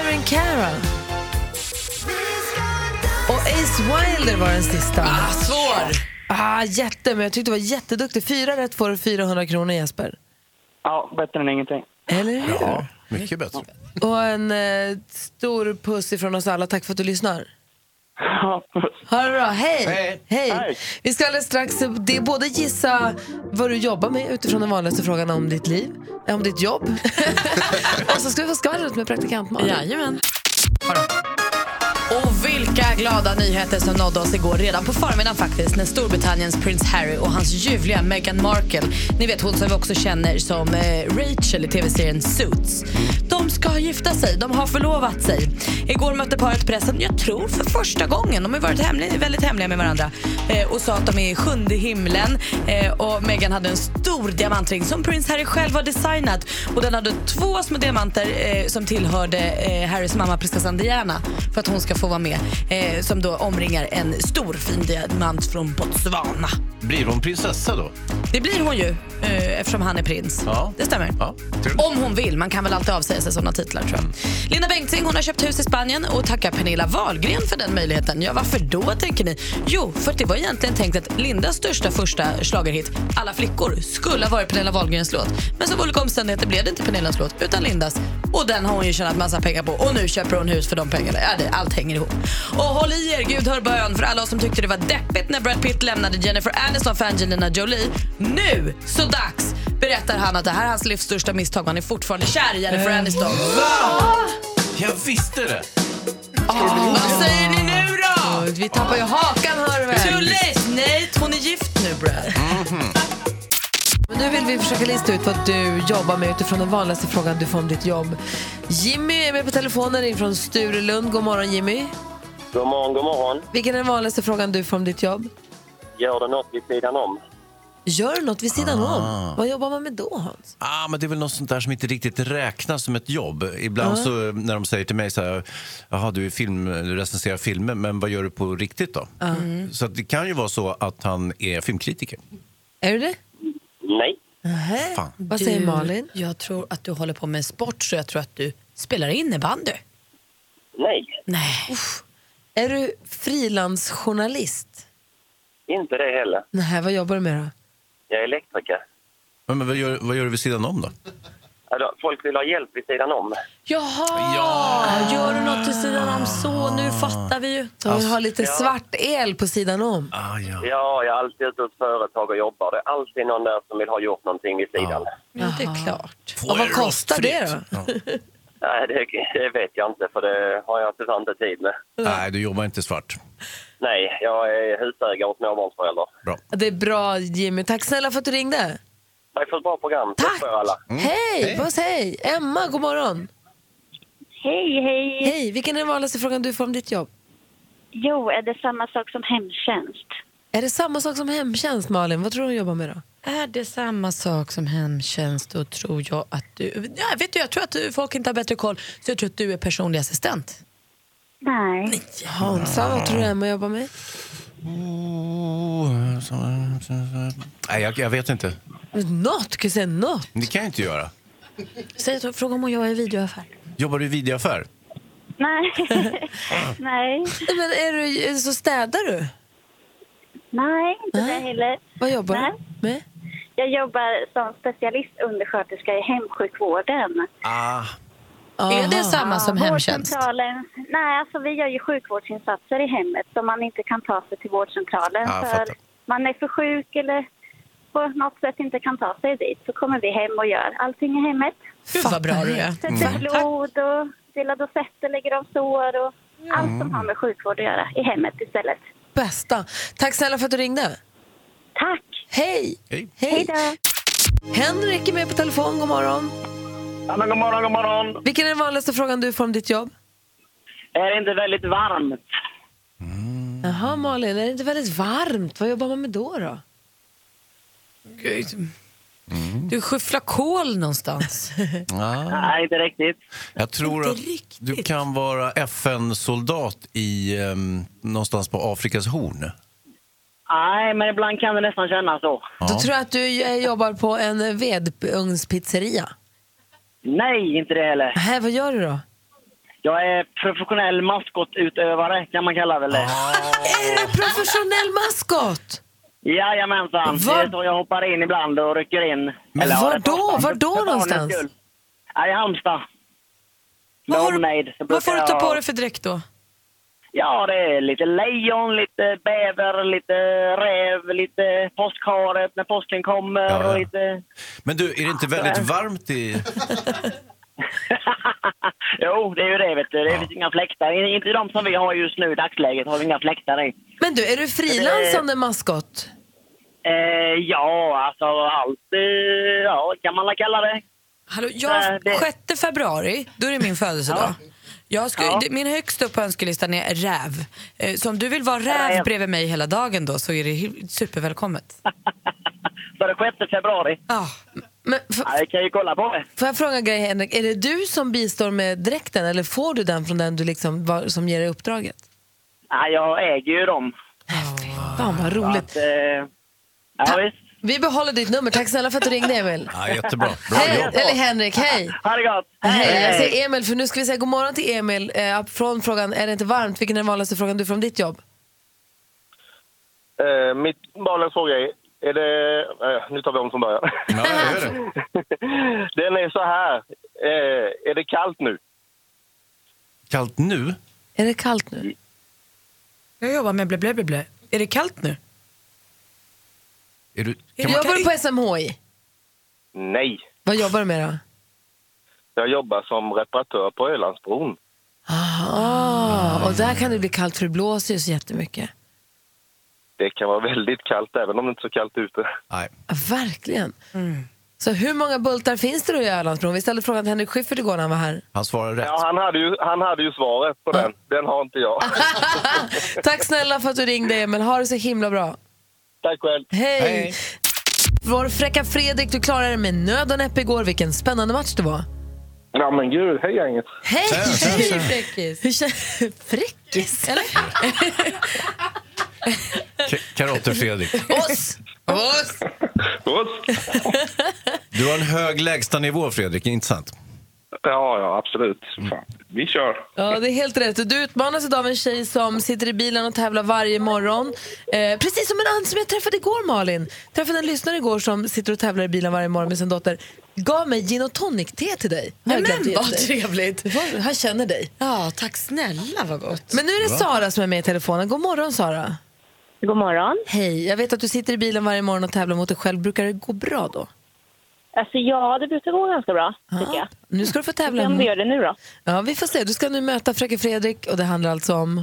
[0.00, 0.70] Irene Cara.
[3.28, 5.02] Och Ace Wilder var den sista.
[5.02, 5.96] Ah, svår!
[6.28, 8.24] Ah, jätte, men jag tyckte du var jätteduktig.
[8.24, 10.18] Fyra rätt får du 400 kronor, Jesper.
[10.82, 11.82] Ja, bättre än ingenting.
[12.06, 12.54] Eller hur?
[12.60, 13.60] Ja, mycket bättre.
[14.02, 16.66] Och en eh, stor puss ifrån oss alla.
[16.66, 17.44] Tack för att du lyssnar.
[18.20, 18.62] Ja.
[19.10, 19.46] Ha det bra.
[19.46, 19.86] Hej.
[19.86, 20.50] Hej.
[20.50, 20.76] Hej.
[21.02, 23.14] Vi ska alldeles strax det är både gissa
[23.52, 25.90] vad du jobbar med utifrån den vanligaste frågan om ditt liv,
[26.28, 26.82] om ditt jobb.
[28.14, 29.68] och så ska vi få skvallret med praktikant Malin.
[29.68, 30.20] Jajamän.
[32.22, 36.82] Och vilka glada nyheter som nådde oss igår redan på förmiddagen faktiskt när Storbritanniens prins
[36.82, 38.82] Harry och hans ljuvliga Meghan Markle,
[39.18, 42.84] ni vet hon som vi också känner som eh, Rachel i tv-serien Suits.
[43.28, 45.48] De ska gifta sig, de har förlovat sig.
[45.88, 48.42] Igår mötte paret pressen, jag tror för första gången.
[48.42, 50.10] De har varit hemliga, väldigt hemliga med varandra
[50.48, 52.38] eh, och sa att de är i sjunde himlen.
[52.66, 56.94] Eh, och Meghan hade en stor diamantring som prins Harry själv har designat och den
[56.94, 61.20] hade två små diamanter eh, som tillhörde eh, Harrys mamma prinsessan Diana
[61.54, 65.46] för att hon ska få vara med eh, som då omringar en stor fin diamant
[65.46, 66.48] från Botswana.
[66.80, 67.90] Blir hon prinsessa då?
[68.32, 70.42] Det blir hon ju eh, eftersom han är prins.
[70.46, 70.72] Ja.
[70.76, 71.10] Det stämmer.
[71.18, 71.34] Ja.
[71.76, 72.38] Om hon vill.
[72.38, 74.04] Man kan väl alltid avsäga sig sådana titlar tror jag.
[74.50, 78.22] Linda Bengtzing hon har köpt hus i Spanien och tackar Pernilla Wahlgren för den möjligheten.
[78.22, 79.36] Ja, varför då tänker ni?
[79.66, 84.30] Jo, för det var egentligen tänkt att Lindas största första schlagerhit, Alla flickor, skulle ha
[84.30, 85.28] varit Pernilla Wahlgrens låt.
[85.58, 87.96] Men som olika omständigheter blev det inte Pernillas låt utan Lindas.
[88.32, 90.76] Och den har hon ju tjänat massa pengar på och nu köper hon hus för
[90.76, 91.18] de pengarna.
[91.20, 92.12] Ja, det, allt hänger ihop.
[92.56, 95.28] Och håll i er, gud hör bön för alla oss som tyckte det var deppigt
[95.28, 97.90] när Brad Pitt lämnade Jennifer Aniston för Angelina Jolie.
[98.18, 101.64] Nu, så dags, berättar han att det här är hans livs största misstag.
[101.66, 103.32] Han är fortfarande kär i Jennifer Aniston.
[104.76, 105.62] Jag visste det!
[106.46, 108.40] Vad säger ni nu då?
[108.52, 110.24] Vi tappar ju hakan hör du Too väl.
[110.24, 110.60] late!
[110.74, 112.32] Nej, hon är gift nu Brad.
[114.08, 117.38] Men nu vill vi försöka lista ut vad du jobbar med utifrån den vanligaste frågan
[117.38, 118.16] du får om ditt jobb.
[118.68, 121.12] Jimmy är med på telefonen från Sturelund.
[121.12, 121.86] God morgon Jimmy.
[122.52, 123.42] God morgon, god morgon.
[123.52, 125.28] Vilken är den vanligaste frågan du får om ditt jobb?
[125.98, 127.18] Gör det något vid sidan om?
[127.86, 128.96] Gör du något vid sidan Ah.
[129.30, 129.36] om?
[129.36, 130.56] Vad jobbar man med då Hans?
[130.58, 133.44] Ah, men det är väl något sånt där som inte riktigt räknas som ett jobb.
[133.58, 135.42] Ibland så när de säger till mig så här,
[135.88, 139.06] jaha du, är film, du recenserar filmer, men vad gör du på riktigt då?
[139.72, 142.18] Så att det kan ju vara så att han är filmkritiker.
[142.80, 143.14] Är du det?
[143.88, 144.16] Nej.
[144.42, 144.94] Nähä.
[144.96, 145.12] Fan.
[145.16, 146.08] Vad säger Du, Malin?
[146.12, 149.72] Jag tror att du håller på med sport så jag tror att du spelar innebandy.
[150.78, 151.76] Nej, Nej.
[152.54, 154.86] Är du frilansjournalist?
[155.66, 156.44] inte det heller.
[156.50, 157.50] Nej, vad jobbar du med då?
[158.08, 158.78] Jag är elektriker.
[159.46, 160.88] Men, men vad, gör, vad gör du vid sidan om då?
[162.00, 163.32] Folk vill ha hjälp vid sidan om.
[163.64, 165.12] Jaha!
[165.12, 166.74] Gör du något vid sidan om så?
[166.74, 167.66] Nu fattar vi ju.
[167.84, 168.48] De vill ha lite Ja.
[168.48, 170.10] svart el på sidan om.
[170.12, 170.60] Ah, ja.
[170.66, 172.70] Ja, jag är alltid ute hos företag och jobbar.
[172.70, 175.04] Det är alltid någon där som vill ha gjort någonting vid sidan.
[175.32, 176.34] Ja, det är klart.
[176.40, 177.70] Får Och vad kostar det rostfritt?
[177.70, 177.76] då?
[178.10, 178.12] Ja.
[178.66, 179.06] Nej, det,
[179.38, 181.74] det vet jag inte för det har jag tyvärr inte tid med.
[181.98, 183.14] Nej, du jobbar inte svart.
[183.78, 186.04] Nej, jag är husägare och småbarnsförälder.
[186.24, 186.36] Bra.
[186.48, 187.64] Det är bra Jimmy.
[187.64, 188.78] Tack snälla för att du ringde.
[189.34, 190.14] Tack för ett bra program.
[190.16, 190.38] Tack.
[190.40, 190.78] för alla.
[190.88, 191.56] Hej!
[191.58, 192.16] Puss hej!
[192.24, 193.28] Emma, god morgon.
[194.42, 195.24] Hej, hej.
[195.24, 197.08] Hej, vilken är den vanligaste frågan du får om ditt jobb?
[197.90, 200.06] Jo, är det samma sak som hemtjänst?
[200.52, 202.22] Är det samma sak som hemtjänst Malin?
[202.22, 203.02] Vad tror du hon jobbar med då?
[203.30, 206.92] Är det samma sak som hemtjänst då tror jag att du...
[206.96, 209.28] Ja, vet du, jag tror att du, folk inte har bättre koll så jag tror
[209.28, 210.64] att du är personlig assistent.
[211.40, 212.02] Nej.
[212.26, 213.88] Hansa, vad tror du Emma jobbar med?
[214.64, 216.34] Oh, så,
[216.80, 217.40] så, så.
[217.68, 218.52] Nej, jag, jag vet inte.
[219.10, 220.28] Något, kan säga något.
[220.32, 221.10] Det kan jag inte göra.
[221.96, 223.44] Säg, fråga om hon jobbar i videoaffär.
[223.76, 224.64] Jobbar du i videoaffär?
[225.36, 225.72] Nej.
[226.78, 227.18] Nej.
[227.48, 227.92] Men är
[228.32, 229.26] du, så städar du?
[230.50, 231.40] Nej, inte Nej.
[231.40, 231.78] det heller.
[232.00, 232.52] Vad jobbar Nej.
[232.80, 233.02] du med?
[233.56, 237.26] Jag jobbar som specialistundersköterska i hemsjukvården.
[237.42, 237.82] Ah,
[238.56, 240.16] Är det samma som hemtjänst?
[240.88, 244.50] Nej, alltså vi gör ju sjukvårdsinsatser i hemmet som man inte kan ta sig till
[244.50, 245.64] vårdcentralen Ja, för
[246.06, 247.28] man är för sjuk eller
[247.92, 249.58] på något sätt inte kan ta sig dit.
[249.66, 251.54] Så kommer vi hem och gör allting i hemmet.
[251.92, 252.70] Gud vad bra du är.
[252.70, 254.02] Sätter blod och
[254.34, 256.12] delar dosetter, lägger av sår och
[256.56, 258.78] allt som har med sjukvård att göra i hemmet istället.
[259.14, 259.64] Bästa.
[259.96, 260.96] Tack snälla för att du ringde.
[261.72, 262.04] Tack!
[262.28, 262.76] Hej!
[262.90, 263.08] hej.
[263.16, 263.76] Hej då!
[264.52, 266.53] Henrik är med på telefon, god morgon.
[267.08, 268.22] Ja, men god morgon, god morgon.
[268.24, 269.90] Vilken är den vanligaste frågan du får om ditt jobb?
[270.92, 272.20] Är det inte väldigt varmt?
[273.62, 275.60] Jaha Malin, är det inte väldigt varmt?
[275.60, 276.38] Vad jobbar man med då?
[276.38, 276.58] då?
[278.22, 278.46] Gud.
[279.70, 281.52] Du skyfflar kol någonstans.
[281.92, 282.24] Ah.
[282.30, 283.16] Nej, inte riktigt.
[283.54, 284.16] Jag tror att
[284.60, 289.50] du kan vara FN-soldat i um, någonstans på Afrikas horn.
[290.50, 292.42] Nej, men ibland kan det nästan kännas så.
[292.60, 293.28] Då tror jag att du
[293.62, 296.08] jobbar på en vedugnspizzeria.
[297.04, 298.12] Nej, inte det heller.
[298.16, 298.98] Här, vad gör du då?
[299.82, 302.98] Jag är professionell maskotutövare kan man kalla väl det.
[302.98, 305.82] Är du professionell maskot?
[306.22, 307.16] Jajamensan.
[307.16, 309.24] Det Var- är så jag hoppar in ibland och rycker in.
[309.52, 310.16] Men ja, var det då?
[310.16, 311.34] Var då för barnens någonstans?
[311.34, 311.48] skull.
[312.14, 312.80] Ja, I Halmstad.
[314.08, 314.66] Med omnejd.
[314.78, 316.20] så Vad får du ta på dig för dräkt då?
[317.16, 320.14] Ja, det är lite lejon, lite bäver, lite
[320.66, 323.72] räv, lite påskhare när påsken kommer Ja, ja.
[323.72, 324.22] och lite...
[324.64, 326.34] Men du, är det inte väldigt varmt i...
[328.98, 330.04] Jo, det är ju det vet du.
[330.04, 331.14] Det finns inga fläktar.
[331.16, 333.72] Inte de som vi har just nu i dagsläget har vi inga fläktar i.
[334.00, 336.08] Men du, är du frilansande maskot?
[336.86, 336.92] Eh,
[337.54, 338.24] ja, alltså
[338.60, 340.80] allt, eh, ja, kan man kalla det.
[341.30, 342.14] Hallå, Eh, jag, det-
[342.48, 344.34] 6 februari, då är det min födelsedag.
[344.94, 345.40] Jag ska, Ja.
[345.50, 347.32] Min högst upp på önskelistan är räv.
[347.78, 350.88] Eh, Så om du vill vara räv bredvid mig hela dagen då så är det
[350.90, 351.64] supervälkommet.
[352.98, 354.00] Så det 6 februari.
[354.08, 354.26] Ja.
[354.82, 356.24] Men, Ja, jag kan ju kolla på det.
[356.38, 359.74] Får jag fråga en grej Henrik, är det du som bistår med dräkten eller får
[359.74, 361.96] du den från den du liksom var, som ger dig uppdraget?
[362.68, 363.92] Ja, jag äger ju dem.
[364.98, 365.62] Fan vad roligt.
[365.62, 365.82] Att, eh,
[366.98, 367.43] ja, visst.
[367.66, 369.70] Vi behåller ditt nummer, tack snälla för att du ringde Emil.
[369.72, 370.26] Ja, jättebra.
[370.50, 370.94] Bra Hej, jobb.
[370.94, 371.90] eller Henrik, hej.
[372.04, 372.46] Ha det gott.
[372.60, 375.12] Hej, jag säger Emil för nu ska vi säga god morgon till Emil.
[375.14, 376.80] Eh, från frågan, är det inte varmt?
[376.80, 378.22] Vilken är den vanligaste frågan du får om ditt jobb?
[380.22, 381.68] Eh, mitt vanliga fråga är,
[382.08, 382.60] är det...
[382.60, 383.80] Eh, nu tar vi om från början.
[384.08, 385.96] Ja, jag gör det.
[386.02, 386.76] Den är så här.
[387.24, 388.58] Eh, är det kallt nu?
[390.10, 390.74] Kallt nu?
[391.14, 391.94] Är det kallt nu?
[393.18, 394.24] Jag jobbar med blä, blä, blä, blä.
[394.50, 395.16] Är det kallt nu?
[397.14, 398.78] Är du, Kan jobbar du på SMHI?
[399.74, 400.18] Nej.
[400.44, 401.18] Vad jobbar du med då?
[402.34, 404.56] Jag jobbar som reparatör på Ölandsbron.
[405.08, 408.70] Ah, och där kan det bli kallt för det blåser ju så jättemycket.
[409.96, 412.20] Det kan vara väldigt kallt även om det inte är så kallt ute.
[412.52, 412.68] Nej.
[412.88, 413.72] Ja, verkligen.
[414.58, 416.54] Så hur många bultar finns det då i Ölandsbron?
[416.54, 418.20] Vi ställde frågan till Henrik Schyffert igår när han var här.
[418.32, 418.86] Han svarar rätt.
[418.88, 420.92] Ja, han hade ju, han hade ju svaret på den.
[421.08, 421.82] Den har inte jag.
[423.02, 424.40] Tack snälla för att du ringde Emil.
[424.40, 425.36] Ha det så himla bra.
[426.04, 426.44] Tack själv.
[426.50, 427.14] Hej!
[428.02, 430.64] Vår fräcka Fredrik, du klarade det med nöd och näppe igår.
[430.64, 431.84] Vilken spännande match det var.
[432.52, 433.64] Ja men gud, hej gänget.
[433.84, 434.08] Hej!
[434.08, 434.78] Tja.
[434.80, 435.44] Fräckis.
[435.44, 437.08] Hur kän- Fräckis?
[437.08, 437.24] Eller?
[440.16, 440.94] Karotter-Fredrik.
[441.10, 441.58] Oss!
[441.86, 442.38] Oss!
[444.70, 446.46] Du har en hög lägstanivå, Fredrik.
[446.46, 446.92] Inte sant?
[447.62, 448.60] Ja, ja absolut.
[448.90, 449.04] Fan.
[449.28, 449.76] Vi kör.
[449.94, 450.88] Ja, det är helt rätt.
[450.88, 454.32] Du utmanas idag av en tjej som sitter i bilen och tävlar varje morgon.
[454.72, 456.88] Eh, precis som en annan som jag träffade igår, Malin.
[457.12, 459.98] Träffade en lyssnare igår som sitter och tävlar i bilen varje morgon med sin dotter.
[460.34, 462.12] Gav mig gin och tonic-te till dig.
[462.24, 463.64] Jag Nej, men vad trevligt.
[464.04, 464.70] Han känner dig.
[464.78, 466.52] Ja, tack snälla vad gott.
[466.52, 466.98] Men nu är det Va?
[466.98, 468.08] Sara som är med i telefonen.
[468.08, 468.96] God morgon, Sara.
[469.60, 470.16] God morgon.
[470.26, 470.66] Hej.
[470.66, 472.78] Jag vet att du sitter i bilen varje morgon och tävlar mot dig själv.
[472.78, 473.86] Brukar det gå bra då?
[474.76, 476.88] Alltså ja, det brukar gå ganska bra, tycker jag.
[477.08, 477.82] Nu ska du få Vi får tävla.
[477.82, 478.54] se om det gör det nu då.
[478.84, 479.44] Ja, vi får se.
[479.44, 481.82] Du ska nu möta Fräcke Fredrik och det handlar alltså om...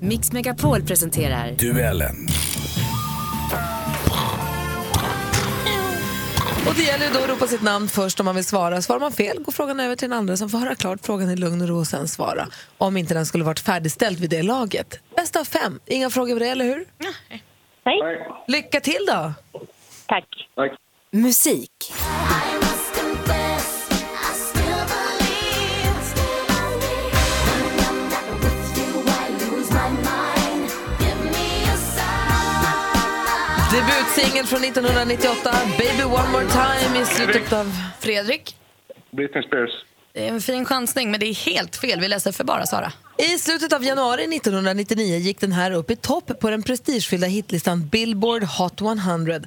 [0.00, 2.16] Mix Megapol presenterar Duellen.
[6.68, 8.82] Och det gäller då att ropa sitt namn först om man vill svara.
[8.82, 11.36] Svarar man fel går frågan över till den andra som får höra klart frågan i
[11.36, 12.46] lugn och ro och sen svara.
[12.78, 15.00] Om inte den skulle varit färdigställd vid det laget.
[15.16, 15.80] Bäst av fem.
[15.86, 16.84] Inga frågor över det, eller hur?
[17.84, 18.02] Nej.
[18.46, 19.32] Lycka till då!
[20.06, 20.24] Tack.
[20.54, 20.72] Tack.
[21.12, 21.92] Musik.
[33.72, 37.72] Debutsingel från 1998, Baby One More Time i slutet av...
[38.00, 38.56] Fredrik?
[39.10, 39.87] Britney Spears.
[40.18, 42.00] Det är en fin chansning, men det är helt fel.
[42.00, 42.92] Vi läser för bara, Sara.
[43.18, 47.88] I slutet av januari 1999 gick den här upp i topp på den prestigefyllda hitlistan
[47.88, 49.40] Billboard Hot 100.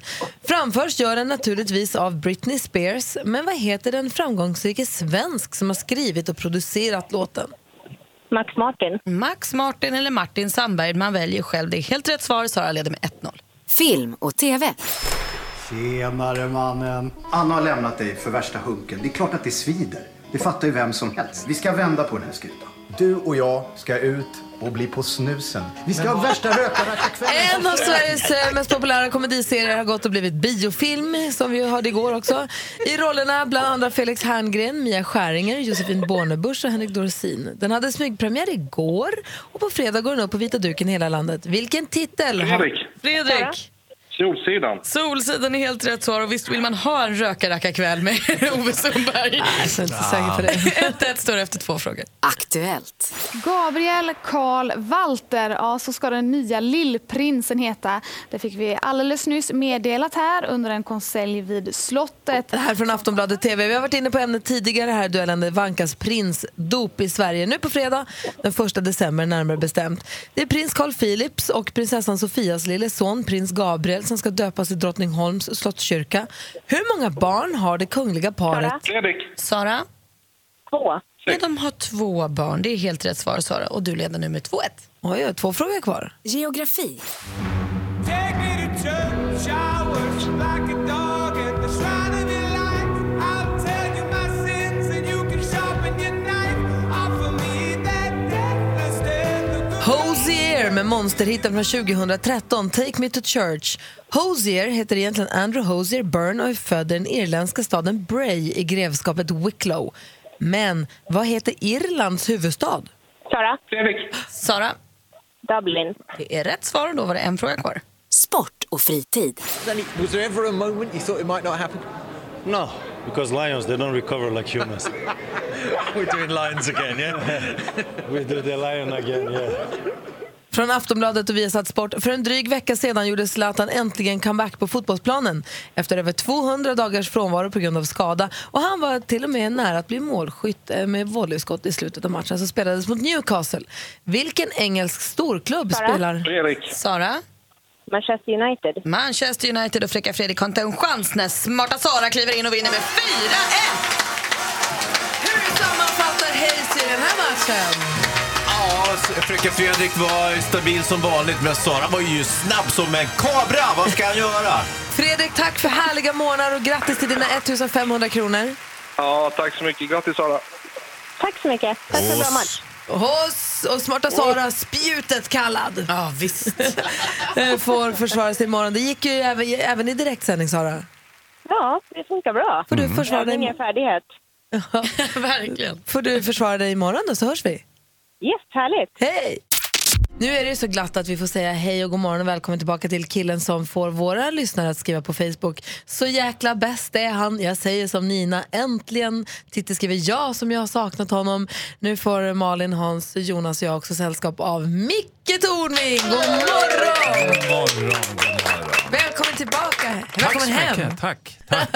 [0.44, 5.74] Framförs gör den naturligtvis av Britney Spears, men vad heter den framgångsrike svensk som har
[5.74, 7.50] skrivit och producerat låten?
[8.30, 8.98] Max Martin.
[9.04, 11.70] Max Martin eller Martin Sandberg, man väljer själv.
[11.70, 12.46] Det är helt rätt svar.
[12.46, 13.40] Sara leder med 1-0.
[13.66, 14.74] Film och TV.
[15.70, 17.10] Tjenare mannen.
[17.30, 18.98] Anna har lämnat dig för värsta hunken.
[19.02, 20.11] Det är klart att det svider.
[20.32, 21.44] Det fattar ju vem som helst.
[21.48, 22.68] Vi ska vända på den här skutan.
[22.98, 24.26] Du och jag ska ut
[24.60, 25.62] och bli på snusen.
[25.86, 27.34] Vi ska ha värsta rökarrackarkvällen.
[27.56, 31.88] En av Sveriges eh, mest populära komediserier har gått och blivit biofilm, som vi hörde
[31.88, 32.48] igår också.
[32.86, 37.50] I rollerna bland andra Felix Herngren, Mia Skäringer, Josefin Bornebusch och Henrik Dorsin.
[37.56, 39.10] Den hade smygpremiär igår
[39.52, 41.46] och på fredag går den upp på vita duken i hela landet.
[41.46, 42.40] Vilken titel?
[42.40, 42.86] har- Fredrik.
[43.02, 43.71] Fredrik.
[44.16, 44.78] Solsidan.
[44.82, 48.18] Solsidan är helt rätt svar och visst vill man ha en rökarrackarkväll med
[48.52, 49.30] Ove Sundberg.
[49.30, 50.52] Nej, jag är inte säker på det.
[51.12, 52.04] 1-1 står det efter två frågor.
[52.20, 53.14] Aktuellt.
[53.44, 58.00] Gabriel Karl Walter, ja så ska den nya lillprinsen heta.
[58.30, 62.48] Det fick vi alldeles nyss meddelat här under en konselj vid slottet.
[62.48, 63.66] Det här från Aftonbladet TV.
[63.68, 67.46] Vi har varit inne på ämnet tidigare här, duellen vankas prinsdop i Sverige.
[67.46, 68.06] Nu på fredag,
[68.42, 70.04] den 1 december närmare bestämt.
[70.34, 74.70] Det är prins Carl Philips och prinsessan Sofias lille son, prins Gabriel, som ska döpas
[74.70, 76.26] i Drottningholms slottskyrka.
[76.66, 78.72] Hur många barn har det kungliga paret?
[78.82, 79.16] Fredrik.
[79.36, 79.84] Sara?
[80.70, 81.00] Två.
[81.24, 82.62] Ja, de har två barn.
[82.62, 83.66] Det är helt rätt svar, Sara.
[83.66, 84.58] Och du leder nu med 2-1.
[85.00, 86.12] Oj, jag har två frågor kvar.
[86.22, 87.00] Geografi.
[100.62, 103.78] Hosier med monsterhitten från 2013, Take Me To Church.
[104.10, 108.64] Hosier heter egentligen Andrew Hosier Byrne och är född i den irländska staden Bray i
[108.64, 109.94] grevskapet Wicklow.
[110.38, 112.82] Men vad heter Irlands huvudstad?
[113.30, 113.58] Sara?
[113.68, 114.14] Fredrik.
[114.28, 114.72] Sara?
[115.40, 115.94] Dublin.
[116.18, 117.80] Det är rätt svar och då var det en fråga kvar.
[118.08, 119.40] Sport och fritid.
[120.00, 121.80] Was there ever a moment you thought it might not happen?
[122.44, 122.68] No,
[123.04, 124.90] because lions they don't recover like humans.
[125.94, 127.40] We're doing lions again, yeah?
[128.12, 130.21] we do the lion again, yeah.
[130.54, 131.94] Från Aftonbladet och Viasat Sport.
[132.00, 137.10] För en dryg vecka sedan gjorde Zlatan äntligen comeback på fotbollsplanen efter över 200 dagars
[137.10, 138.30] frånvaro på grund av skada.
[138.50, 142.04] Och han var till och med nära att bli målskytt eh, med volleyskott i slutet
[142.04, 143.60] av matchen som spelades mot Newcastle.
[144.04, 145.88] Vilken engelsk storklubb Sara?
[145.88, 146.24] spelar...
[146.24, 146.72] Fredrik.
[146.72, 147.22] Sara?
[147.92, 148.86] Manchester United.
[148.86, 152.52] Manchester United och Fräcka Fredrik har inte en chans när smarta Sara kliver in och
[152.52, 152.82] vinner med 4-1!
[155.22, 158.11] Hur sammanfattar Hayes i den här matchen?
[158.72, 158.84] Ja,
[159.22, 163.64] Fräcka Fredrik var stabil som vanligt, men Sara var ju snabb som en kabra.
[163.76, 164.58] Vad ska han göra?
[164.90, 168.54] Fredrik, tack för härliga månader och grattis till dina 1500 kronor.
[168.96, 169.90] Ja, tack så mycket.
[169.90, 170.40] Grattis Sara.
[171.20, 171.78] Tack så mycket.
[171.90, 172.62] Tack för en bra match.
[172.88, 175.84] Hos och smarta Sara, spjutet kallad.
[175.88, 176.48] Ja, visst.
[177.36, 178.72] Eh, får försvara sig imorgon.
[178.72, 180.82] Det gick ju även, även i direktsändning, Sara.
[181.48, 182.64] Ja, det funkar bra.
[182.68, 183.34] Får du försvara har dig?
[183.34, 184.02] ingen färdighet.
[185.22, 185.80] Verkligen.
[185.86, 187.64] Får du försvara dig imorgon då, så hörs vi.
[188.22, 188.90] Yes, härligt.
[189.00, 189.38] Hej!
[190.18, 192.28] Nu är det ju så glatt att vi får säga hej och god morgon och
[192.28, 195.64] välkommen tillbaka till killen som får våra lyssnare att skriva på Facebook.
[195.86, 197.40] Så jäkla bäst är han.
[197.40, 199.26] Jag säger som Nina, äntligen.
[199.50, 201.48] Titti skriver ja som jag har saknat honom.
[201.78, 205.98] Nu får Malin, Hans, Jonas och jag också sällskap av Micke Tornving.
[206.10, 207.28] God morgon!
[207.28, 208.70] God morgon, god morgon.
[208.92, 210.06] Välkommen tillbaka.
[210.12, 210.78] Tack Välkommen så hem.
[210.78, 211.00] mycket.
[211.00, 211.38] Tack.
[211.48, 211.68] tack.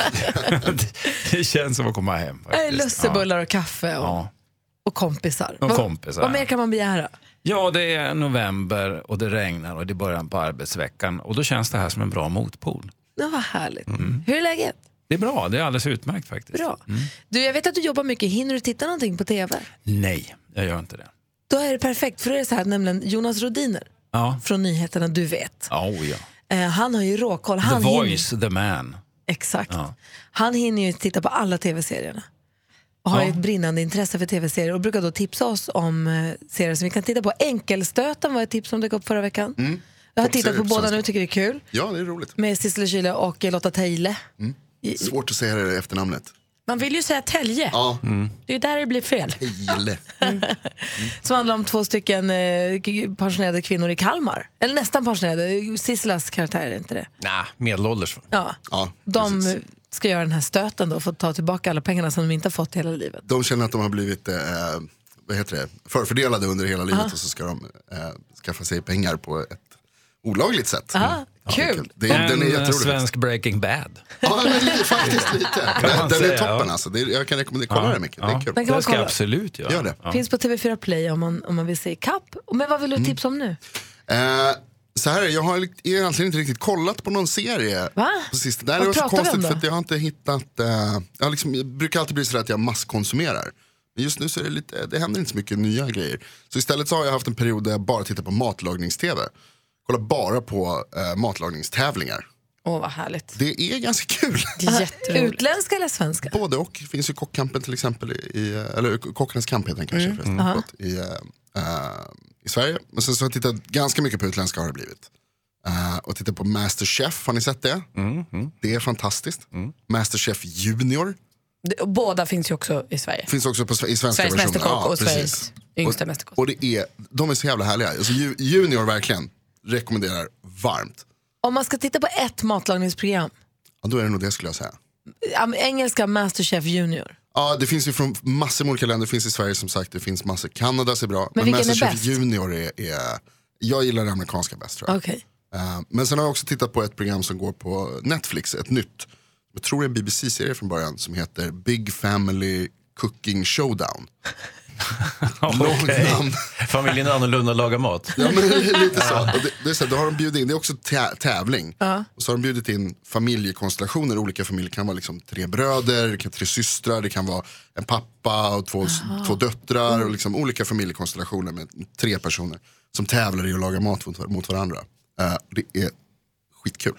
[1.30, 2.44] det känns som att komma hem.
[2.44, 2.84] Faktiskt.
[2.84, 4.28] Lussebullar och kaffe och, Ja.
[4.86, 5.56] Och kompisar.
[5.60, 6.22] Och Vad- kompisar.
[6.22, 7.08] Vad mer kan man begära?
[7.42, 11.20] Ja, det är november och det regnar och det är början på arbetsveckan.
[11.20, 12.90] Och då känns det här som en bra motpol.
[13.14, 13.86] Ja, vad härligt.
[13.88, 14.22] Mm.
[14.26, 14.76] Hur är läget?
[15.08, 16.58] Det är bra, det är alldeles utmärkt faktiskt.
[16.58, 16.76] Bra.
[16.88, 17.00] Mm.
[17.28, 18.30] Du, jag vet att du jobbar mycket.
[18.30, 19.56] Hinner du titta någonting på TV?
[19.82, 21.06] Nej, jag gör inte det.
[21.50, 24.40] Då är det perfekt, för då är det så här, nämligen Jonas Rodiner Ja.
[24.44, 25.68] från nyheterna Du vet.
[25.70, 26.16] Oh, ja.
[26.56, 27.58] Eh, han har ju råkoll.
[27.60, 28.64] The Han voice, the man.
[28.64, 29.72] Hinner, exakt.
[29.74, 29.94] Ja.
[30.30, 32.22] Han hinner ju titta på alla tv-serierna.
[33.06, 33.24] Och har Ja.
[33.26, 36.84] ju ett brinnande intresse för tv-serier och brukar då tipsa oss om eh, serier som
[36.84, 37.32] vi kan titta på.
[37.38, 39.54] Enkelstöten var ett tips som dök upp förra veckan.
[39.58, 39.80] Mm.
[40.14, 40.96] Jag har tittat på båda svenska.
[40.96, 41.60] nu, tycker det är kul.
[41.70, 42.36] Ja, det är roligt.
[42.36, 44.16] Med Sissela Kyle och Lotta Teile.
[44.98, 46.22] Svårt att säga det efternamnet.
[46.68, 47.70] Man vill ju säga Tälje.
[47.72, 47.98] Ja.
[48.46, 49.32] Det är där det blir fel.
[49.68, 49.98] Teile.
[51.22, 52.80] Som handlar om två stycken eh,
[53.18, 54.48] pensionerade kvinnor i Kalmar.
[54.60, 55.78] Eller nästan pensionerade.
[55.78, 57.06] Sissilas karaktär är inte det.
[57.18, 58.18] Nej, medelålders.
[58.30, 58.54] Ja.
[58.70, 59.60] Ja, De
[59.96, 62.46] ska göra den här stöten då för att ta tillbaka alla pengarna som de inte
[62.46, 63.20] har fått hela livet.
[63.24, 64.34] De känner att de har blivit eh,
[65.28, 65.68] vad heter det?
[65.90, 67.10] förfördelade under hela livet Aha.
[67.12, 67.98] och så ska de eh,
[68.44, 69.58] skaffa sig pengar på ett
[70.24, 70.94] olagligt sätt.
[70.94, 71.90] Aha, kul.
[71.94, 73.98] Det, den är en svensk Breaking Bad.
[74.20, 75.68] Ja, men faktiskt lite.
[75.98, 76.72] Man Den är toppen ja.
[76.72, 76.90] alltså.
[76.90, 77.94] Det är, jag kan rekommendera, kolla Ja.
[77.94, 78.16] det mycket.
[78.20, 78.36] Det Ja.
[78.38, 78.54] är kul.
[78.54, 79.02] Den kan man Det kolla.
[79.02, 79.72] absolut göra.
[79.72, 79.94] Gör det.
[80.02, 80.12] Ja.
[80.12, 82.36] Finns på TV4 Play om man, om man vill se kapp.
[82.52, 83.56] Men vad vill du tipsa om nu?
[84.06, 84.16] Eh,
[84.96, 87.88] så här, jag har egentligen inte riktigt kollat på någon serie.
[87.94, 88.08] Va?
[88.30, 88.66] På sist.
[88.66, 90.66] Det här är så konstigt för att jag har inte hittat, eh,
[91.18, 93.50] jag, liksom, jag brukar alltid bli så att jag masskonsumerar.
[93.94, 96.20] Men just nu så är det lite, det händer inte så mycket nya grejer.
[96.48, 99.20] Så istället så har jag haft en period där jag bara tittar på matlagnings-tv.
[99.86, 102.26] Kollar bara på eh, matlagningstävlingar.
[102.64, 103.38] Åh, vad härligt.
[103.38, 104.38] Det är ganska kul.
[104.60, 105.34] Det är jätteroligt.
[105.34, 106.28] Utländska eller svenska?
[106.32, 106.78] Både och.
[106.80, 110.16] Det finns ju Kockkampen till exempel, i, eh, eller Kockarnas kamp heter den kanske Mm.
[110.16, 111.04] förresten, förlåt, i, eh,
[111.56, 111.62] eh,
[112.44, 112.78] i Sverige.
[112.90, 115.10] Men sen så har jag tittat ganska mycket på utländska har det blivit.
[115.66, 117.82] Eh, och tittat på Masterchef, har ni sett det?
[118.62, 119.40] Det är fantastiskt.
[119.88, 121.14] Masterchef Junior
[121.68, 123.26] Det- och Båda finns ju också i Sverige.
[123.26, 124.46] finns också på, i svenska Sveriges versioner.
[124.46, 125.08] Mästerkock och precis.
[125.08, 126.38] Sveriges yngsta Mästerkock.
[126.38, 127.88] Och det är, de är så jävla härliga.
[127.88, 129.30] Alltså, ju- junior verkligen
[129.66, 130.28] rekommenderar
[130.62, 131.06] varmt.
[131.40, 133.30] Om man ska titta på ett matlagningsprogram,
[133.82, 134.72] Ja, då är det nog det skulle jag säga.
[135.56, 137.16] engelska Masterchef Junior.
[137.36, 139.06] Ja, det finns ju från massor med olika länder.
[139.06, 140.48] Det finns i Sverige som sagt, det finns massor.
[140.48, 141.30] Kanadas är bra.
[141.34, 142.04] Men vilken är bäst?
[142.04, 143.18] Junior är, är,
[143.58, 144.96] jag gillar det amerikanska bäst tror jag.
[144.96, 145.26] Okej.
[145.54, 148.70] Eh, men sen har jag också tittat på ett program som går på Netflix, ett
[148.70, 149.06] nytt.
[149.52, 154.06] Jag tror det är en BBC-serie från början som heter Big Family Cooking Showdown.
[155.42, 156.32] Långt namn.
[156.68, 158.12] Familjen annorlunda lagar mat.
[158.16, 159.20] Ja, men lite så.
[159.20, 161.16] Och det, det är så här, då har de bjudit in, det är också tä-
[161.16, 161.76] tävling.
[161.78, 162.04] Ja.
[162.16, 164.70] Och så har de bjudit in familjekonstellationer, olika familjer.
[164.70, 167.44] Det kan vara liksom tre bröder, det kan tre systrar, det kan vara
[167.78, 168.86] en pappa och två,
[169.26, 170.04] två döttrar.
[170.04, 171.68] Och liksom olika familjekonstellationer med
[172.00, 172.58] tre personer
[172.96, 174.78] som tävlar i att laga mat mot, mot varandra.
[175.20, 175.90] Eh, det är
[176.64, 176.94] skitkul.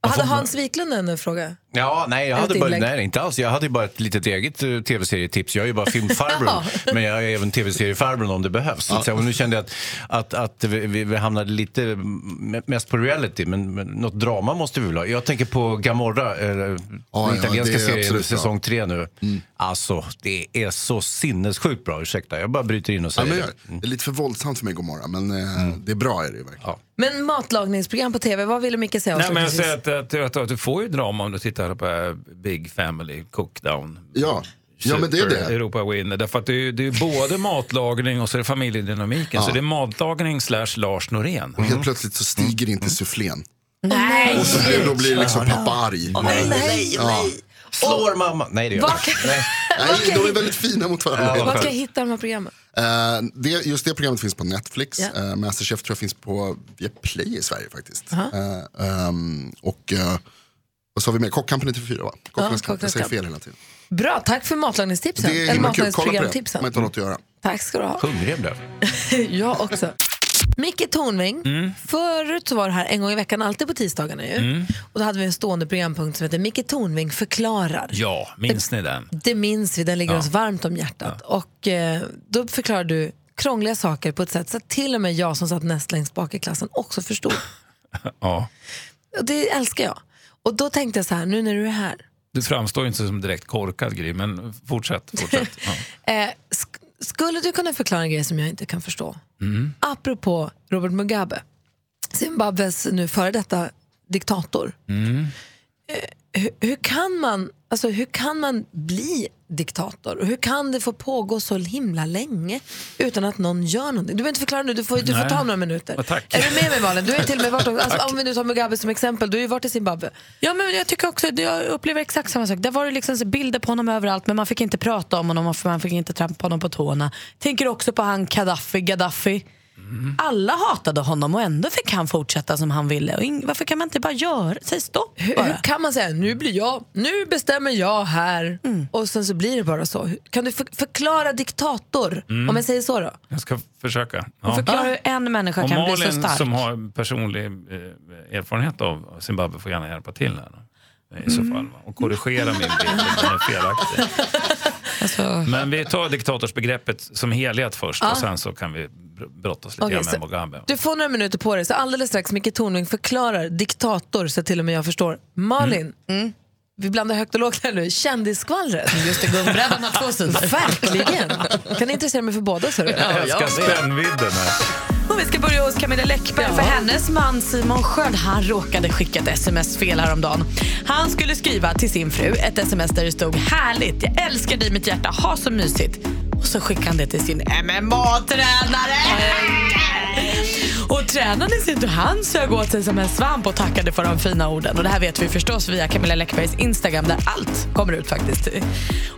[0.00, 1.56] Hade Hans Wiklund en fråga?
[1.76, 3.38] Ja, nej, jag hade bara, nej, inte alls.
[3.38, 5.56] Jag hade ju bara ett litet eget eh, tv-serietips.
[5.56, 8.84] Jag är ju bara filmfarbrorn, men jag är även tv-seriefarbrorn om det behövs.
[9.04, 9.74] Så, och nu kände jag att,
[10.08, 14.80] att, att vi, vi- hamnade lite mm, mest på reality, men, men något drama måste
[14.80, 15.06] vi väl ha.
[15.06, 19.08] Jag tänker på Gamorra, eh, den ja, italienska är serien, säsong tre nu.
[19.56, 22.02] Alltså, det är så sinnessjukt bra.
[22.02, 23.80] Ursäkta, jag bara bryter in och Ja, säger men det.
[23.80, 26.38] det är lite för våldsamt för mig Gomorra, men eh, det är bra är det
[26.38, 26.76] ju verkligen.
[26.98, 30.36] Men matlagningsprogram på tv, vad ville Micke säga Nej, men jag säger att, att, att,
[30.36, 33.98] att du får ju drama om du tittar på eh, Big Family Cookdown.
[34.14, 34.42] Ja,
[34.78, 35.38] ja men det är det.
[35.38, 36.16] Europa Winner.
[36.16, 39.42] Därför att det är, det är både matlagning och så är det familjedynamiken.
[39.42, 41.54] Så det är matlagning slash Lars Norén.
[41.58, 43.44] Och helt plötsligt så stiger inte sufflén.
[43.82, 44.38] Nej!
[44.40, 46.12] Och så då blir liksom pappa arg.
[46.22, 47.24] nej, nej, Ja.
[47.70, 48.48] Slår mamma?
[48.50, 49.10] Nej, det gör Vad jag inte.
[49.10, 49.30] kan-
[49.78, 51.44] Nej, de är väldigt fina mot varandra.
[51.44, 52.52] Var kan jag hitta de här programmen?
[52.76, 52.84] Eh,
[53.34, 54.98] det, just det programmet finns på Netflix.
[54.98, 55.20] Ja.
[55.30, 58.12] Eh, Masterchef tror jag finns på Viaplay i Sverige faktiskt.
[58.12, 58.30] Aha.
[58.78, 60.16] Eh, ehm, och uh,
[60.96, 61.28] vad sa vi mer?
[61.30, 62.12] Kockkampen 94 va?
[62.32, 62.82] Kockarnas kamp.
[62.82, 63.56] Jag säger fel hela tiden.
[63.88, 65.30] Bra, tack för matlagningstipsen.
[65.30, 66.62] Det är Eller matlagningsprogramtipsen.
[66.62, 67.18] Man har något att göra.
[67.42, 67.98] Tack ska du ha.
[68.02, 68.56] Hungrig blev.
[69.30, 69.92] jag också.
[70.56, 71.42] Micke Tornving,
[71.86, 74.32] förut så var det här en gång i veckan, alltid på tisdagarna ju.
[74.32, 74.64] Mm.
[74.92, 77.88] Och då hade vi en stående programpunkt som heter Micke Tornving förklarar.
[77.92, 79.08] Ja, minns ni den?
[79.12, 80.18] Det minns vi, den ligger Ja.
[80.18, 81.20] oss varmt om hjärtat.
[81.22, 85.14] Och eh, då förklarar du krångliga saker på ett sätt så att till och med
[85.14, 87.32] jag som satt näst längst bak i klassen också förstod.
[88.20, 88.48] Ja.
[89.18, 89.98] Och det älskar jag.
[90.46, 91.96] Och då tänkte jag så här, nu när du är här,
[92.32, 95.20] Du framstår inte som direkt korkad Gry, men fortsätt.
[95.20, 95.50] fortsätt.
[95.66, 96.12] Ja.
[96.12, 99.16] eh, sk- skulle du kunna förklara en grej som jag inte kan förstå?
[99.40, 99.74] Mm.
[99.80, 101.42] Apropå Robert Mugabe,
[102.12, 103.70] Zimbabwes nu före detta
[104.08, 104.72] diktator.
[104.88, 105.26] Mm.
[106.36, 110.16] Hur, hur, kan man, alltså, hur kan man bli diktator?
[110.16, 112.60] Och hur kan det få pågå så himla länge
[112.98, 114.16] utan att någon gör någonting?
[114.16, 115.94] Du behöver inte förklara nu, du får, du får ta några minuter.
[115.96, 116.34] Ja, tack.
[116.34, 117.04] Är du med mig Malin?
[117.04, 119.36] Du ju till och med varit, alltså, om vi nu tar Mugabe som exempel, du
[119.36, 120.10] har ju varit i Zimbabwe.
[120.40, 122.58] Ja, men jag tycker också, jag upplever exakt samma sak.
[122.58, 125.54] Där var det liksom bilder på honom överallt men man fick inte prata om honom
[125.64, 127.10] man fick inte trampa honom på tårna.
[127.38, 129.44] Tänker också på han Gaddafi, Gaddafi.
[130.18, 133.16] Alla hatade honom och ändå fick han fortsätta som han ville.
[133.16, 135.44] Och ing- varför kan man inte bara göra Säg stopp Hur, bara.
[135.44, 138.58] hur kan man säga, nu blir jag, nu bestämmer jag här
[138.90, 140.04] och sen så blir det bara så.
[140.04, 142.48] Hur- Kan du för, förklara diktator, Mm.
[142.48, 143.10] om jag säger så då?
[143.28, 144.26] Jag ska försöka.
[144.42, 146.36] Och förklara hur en människa Och kan bli så Malin stark.
[146.38, 150.48] som har personlig eh, erfarenhet av Zimbabwe får gärna hjälpa till här.
[150.52, 150.58] då,
[151.26, 151.54] I så Mm.
[151.54, 151.66] fall.
[151.84, 154.04] Och korrigera min bild om den är felaktig.
[155.02, 158.10] Alltså, Men vi tar diktatorsbegreppet som helhet först Ja.
[158.10, 160.62] och sen så kan vi br- brottas lite så- med Mugabe.
[160.66, 164.58] Du får några minuter på dig, så alldeles strax Micke Tornving förklarar diktator så till
[164.58, 165.18] och med jag förstår.
[165.34, 166.32] Malin, Mm.
[166.78, 167.90] Vi blandar högt och lågt här nu.
[167.90, 168.92] Kändisskvallret.
[169.06, 170.32] Just det, gummibrädan har två sidor.
[170.50, 171.30] Verkligen.
[171.78, 172.72] Kan intressera mig för båda.
[172.72, 174.52] Så Jag älskar spännvidden här.
[175.08, 179.20] Och vi ska börja hos Camilla Läckberg för hennes man Simon Sköld han råkade skicka
[179.20, 180.44] ett sms fel häromdagen.
[180.86, 184.70] Han skulle skriva till sin fru ett sms där det stod härligt, jag älskar dig
[184.70, 186.06] mitt hjärta, ha så mysigt.
[186.38, 188.96] Och så skickade han det till sin MMA-tränare.
[190.88, 194.04] Och tränaren i sin tur, han sög åt sig som en svamp och tackade för
[194.04, 194.76] de fina orden.
[194.76, 198.48] Och det här vet vi förstås via Camilla Läckbergs Instagram där allt kommer ut faktiskt.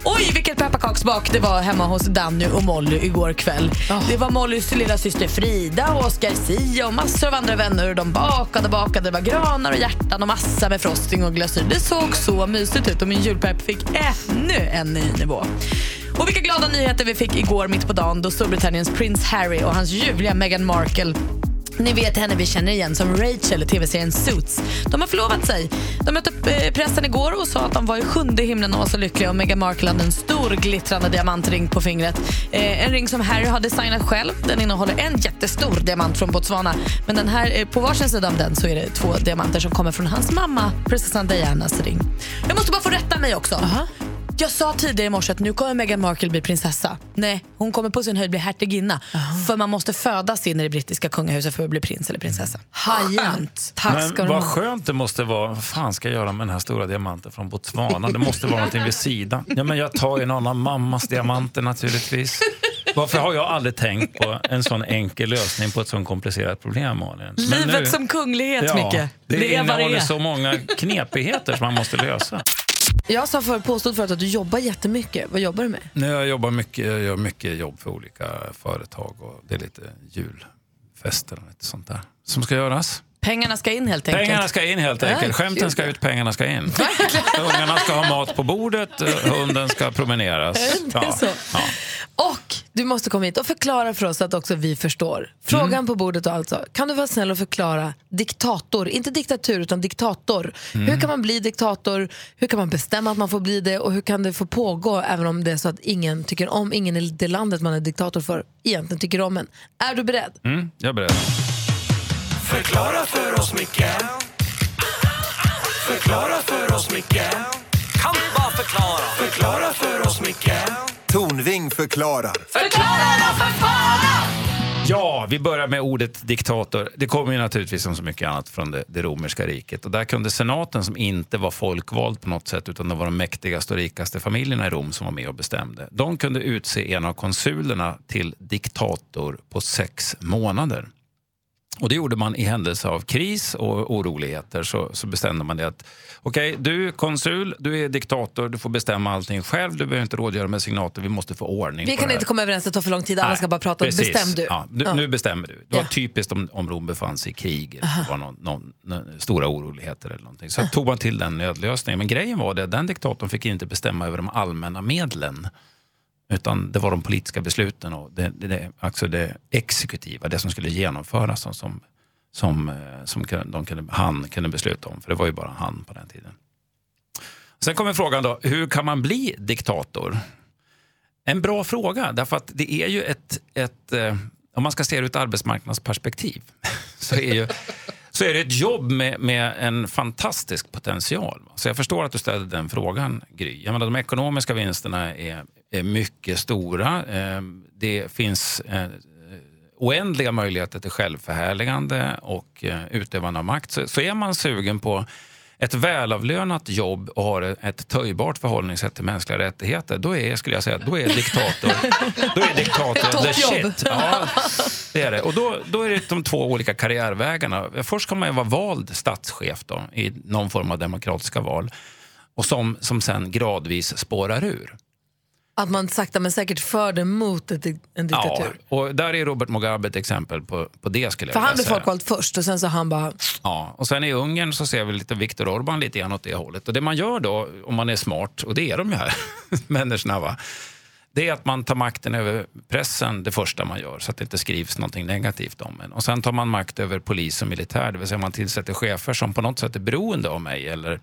[0.05, 3.71] Oj, vilket pepparkaksbak det var hemma hos Danny och Molly igår kväll.
[4.09, 7.89] Det var Mollys lilla syster Frida och Oskar Sia och massor av andra vänner.
[7.89, 9.01] Och de bakade och bakade.
[9.01, 11.65] Det var granar och hjärtan och massa med frosting och glasyr.
[11.71, 15.45] Det såg så mysigt ut och min julpepp fick ännu en ny nivå.
[16.19, 19.75] Och vilka glada nyheter vi fick igår mitt på dagen då Storbritanniens prins Harry och
[19.75, 21.15] hans ljuvliga Meghan Markle
[21.79, 24.63] ni vet henne vi känner igen som Rachel i tv-serien Suits.
[24.87, 25.71] De har förlovat sig.
[26.05, 28.87] De mötte eh, pressen igår och sa att de var i sjunde himlen och var
[28.87, 29.31] så lyckliga.
[29.31, 32.21] Och Meghan Markle hade en stor glittrande diamantring på fingret.
[32.51, 34.33] Eh, en ring som Harry har designat själv.
[34.47, 36.75] Den innehåller en jättestor diamant från Botswana.
[37.07, 39.71] Men den här, eh, på varsin sida av den så är det två diamanter som
[39.71, 41.99] kommer från hans mamma, prinsessan Dianas ring.
[42.49, 43.61] Jag måste bara få rätta mig också.
[44.41, 46.99] Jag sa tidigare i morse att nu kommer Meghan Markle bli prinsessa.
[47.15, 49.01] Nej, hon kommer på sin höjd bli hertiginna.
[49.47, 52.61] För man måste födas in i det brittiska kungahuset för att bli prins eller prinsessa.
[52.73, 53.73] Skönt.
[53.75, 55.49] Tack Men ska du vad skönt det måste vara.
[55.49, 58.09] Vad fan ska jag göra med den här stora diamanten från Botswana?
[58.09, 59.45] Det måste vara någonting vid sidan.
[59.49, 62.41] Ja, men jag tar ju någon av mammas diamanter naturligtvis.
[62.95, 66.99] Varför har jag aldrig tänkt på en sån enkel lösning på ett sån komplicerat problem,
[66.99, 67.35] Malin?
[67.51, 68.93] Men Livet som kunglighet, ja, Micke.
[68.93, 70.01] Det, Det är vad det innehåller är.
[70.01, 72.43] så många knepigheter som man måste lösa.
[73.11, 75.31] Jag sa för, påstod förut att du jobbar jättemycket.
[75.31, 75.81] Vad jobbar du med?
[75.93, 79.83] Nej, jag jobbar mycket, jag gör mycket jobb för olika företag och det är lite
[80.11, 83.03] julfester och lite sånt där som ska göras.
[83.21, 84.27] Pengarna ska in helt enkelt.
[84.27, 85.35] Pengarna ska in helt enkelt.
[85.35, 86.73] Skämten ska ut, pengarna ska in.
[87.41, 90.59] Ungarna ska ha mat på bordet, eh, hunden ska promeneras.
[90.93, 91.15] Ja.
[92.15, 95.33] Och du måste komma hit och förklara för oss att också vi förstår.
[95.45, 95.87] Frågan Mm.
[95.87, 96.65] på bordet alltså.
[96.73, 100.53] Kan du vara snäll och förklara diktator, inte diktatur utan diktator.
[100.75, 100.87] Mm.
[100.87, 102.09] Hur kan man bli diktator?
[102.37, 103.79] Hur kan man bestämma att man får bli det?
[103.79, 106.73] Och hur kan det få pågå även om det är så att ingen tycker om,
[106.73, 109.47] ingen i det landet man är diktator för egentligen tycker om en.
[109.91, 110.33] Är du beredd?
[110.45, 111.13] Mm, jag är beredd.
[112.51, 113.85] Förklara för oss, Micke
[115.87, 117.23] Förklara för oss, Micke
[118.03, 120.53] Kan bara förklara Förklara för oss, Micke
[121.07, 122.33] Tornving förklarar.
[122.49, 123.99] Förklara då för fan!
[124.89, 126.91] Ja, vi börjar med ordet diktator.
[126.97, 129.85] Det kommer ju naturligtvis som så mycket annat från det, det romerska riket.
[129.85, 133.17] Och där kunde senaten, som inte var folkvald på något sätt utan det var de
[133.17, 135.89] mäktigaste och rikaste familjerna i Rom som var med och bestämde.
[135.91, 140.89] De kunde utse en av konsulerna till diktator på sex månader.
[141.81, 144.63] Och det gjorde man i händelse av kris och oroligheter.
[144.63, 145.85] Så, så bestämde man det att
[146.23, 150.17] okej, du är konsul, du är diktator, du får bestämma allting själv, du behöver inte
[150.17, 152.91] rådgöra med signater, vi måste få ordning Vi kan inte komma överens, det tar för
[152.91, 153.19] lång tid.
[153.19, 153.85] Alla ska bara prata.
[153.85, 154.13] precis.
[154.13, 154.43] Bestäm du.
[154.43, 154.95] Ja, du Ja.
[154.95, 155.65] Nu bestämmer du.
[155.69, 155.89] Det var Ja.
[155.91, 160.11] typiskt om, om Rom befann sig i krig eller var någon, någon, någon, stora oroligheter
[160.11, 160.51] eller någonting.
[160.51, 161.99] Så tog man till den nödlösningen.
[161.99, 165.49] Men grejen var det att den diktatorn fick inte bestämma över de allmänna medlen.
[166.29, 170.51] Utan det var de politiska besluten och det, det, det, alltså det exekutiva, det som
[170.51, 171.81] skulle genomföras som,
[172.33, 175.01] som, eh, som, som de kunde, han kunde besluta om.
[175.01, 176.33] För det var ju bara han på den tiden.
[177.61, 180.19] Sen kommer frågan då, hur kan man bli diktator?
[181.25, 184.17] En bra fråga, därför att det är ju ett, ett eh,
[184.55, 186.43] om man ska se det ur ett arbetsmarknadsperspektiv,
[186.99, 187.47] så är, ju,
[188.19, 191.43] så är det ett jobb med, med en fantastisk potential.
[191.55, 193.63] Så jag förstår att du ställde den frågan, Gry.
[193.65, 197.05] Jag menar, de ekonomiska vinsterna är, är mycket stora.
[197.05, 197.43] Eh,
[197.73, 198.89] Det finns eh,
[199.77, 203.71] oändliga möjligheter till självförhärligande och eh, utövande av makt.
[203.71, 205.05] Så, så är man sugen på
[205.59, 210.63] ett välavlönat jobb och har ett töjbart förhållningssätt till mänskliga rättigheter, då är, skulle jag
[210.63, 211.73] säga, då är diktator,
[212.35, 213.83] då är diktator the shit.
[213.85, 214.29] Ja,
[214.93, 215.21] det är det.
[215.21, 217.67] Och då, då är det de två olika karriärvägarna.
[217.83, 221.71] Först kan man vara vald statschef då, i någon form av demokratiska val
[222.35, 224.77] och som, som sen gradvis spårar ur.
[225.59, 228.59] Att man sakta men säkert för det mot ett, en diktatur.
[228.69, 231.55] Ja, och där är Robert Mugabe ett exempel på, på det skulle jag För han
[231.55, 233.13] blev folkvald först och sen så han bara...
[233.43, 236.35] Ja, och sen i Ungern så ser vi lite Viktor Orbán lite grann åt det
[236.35, 236.69] hållet.
[236.69, 239.15] Och det man gör då, om man är smart, och det är de ju här
[239.67, 240.37] människorna, va?
[241.13, 244.25] det är att man tar makten över pressen det första man gör, så att det
[244.25, 245.93] inte skrivs någonting negativt om en.
[245.93, 249.13] Och sen tar man makt över polis och militär, det vill säga man tillsätter chefer
[249.13, 251.01] som på något sätt är beroende av mig eller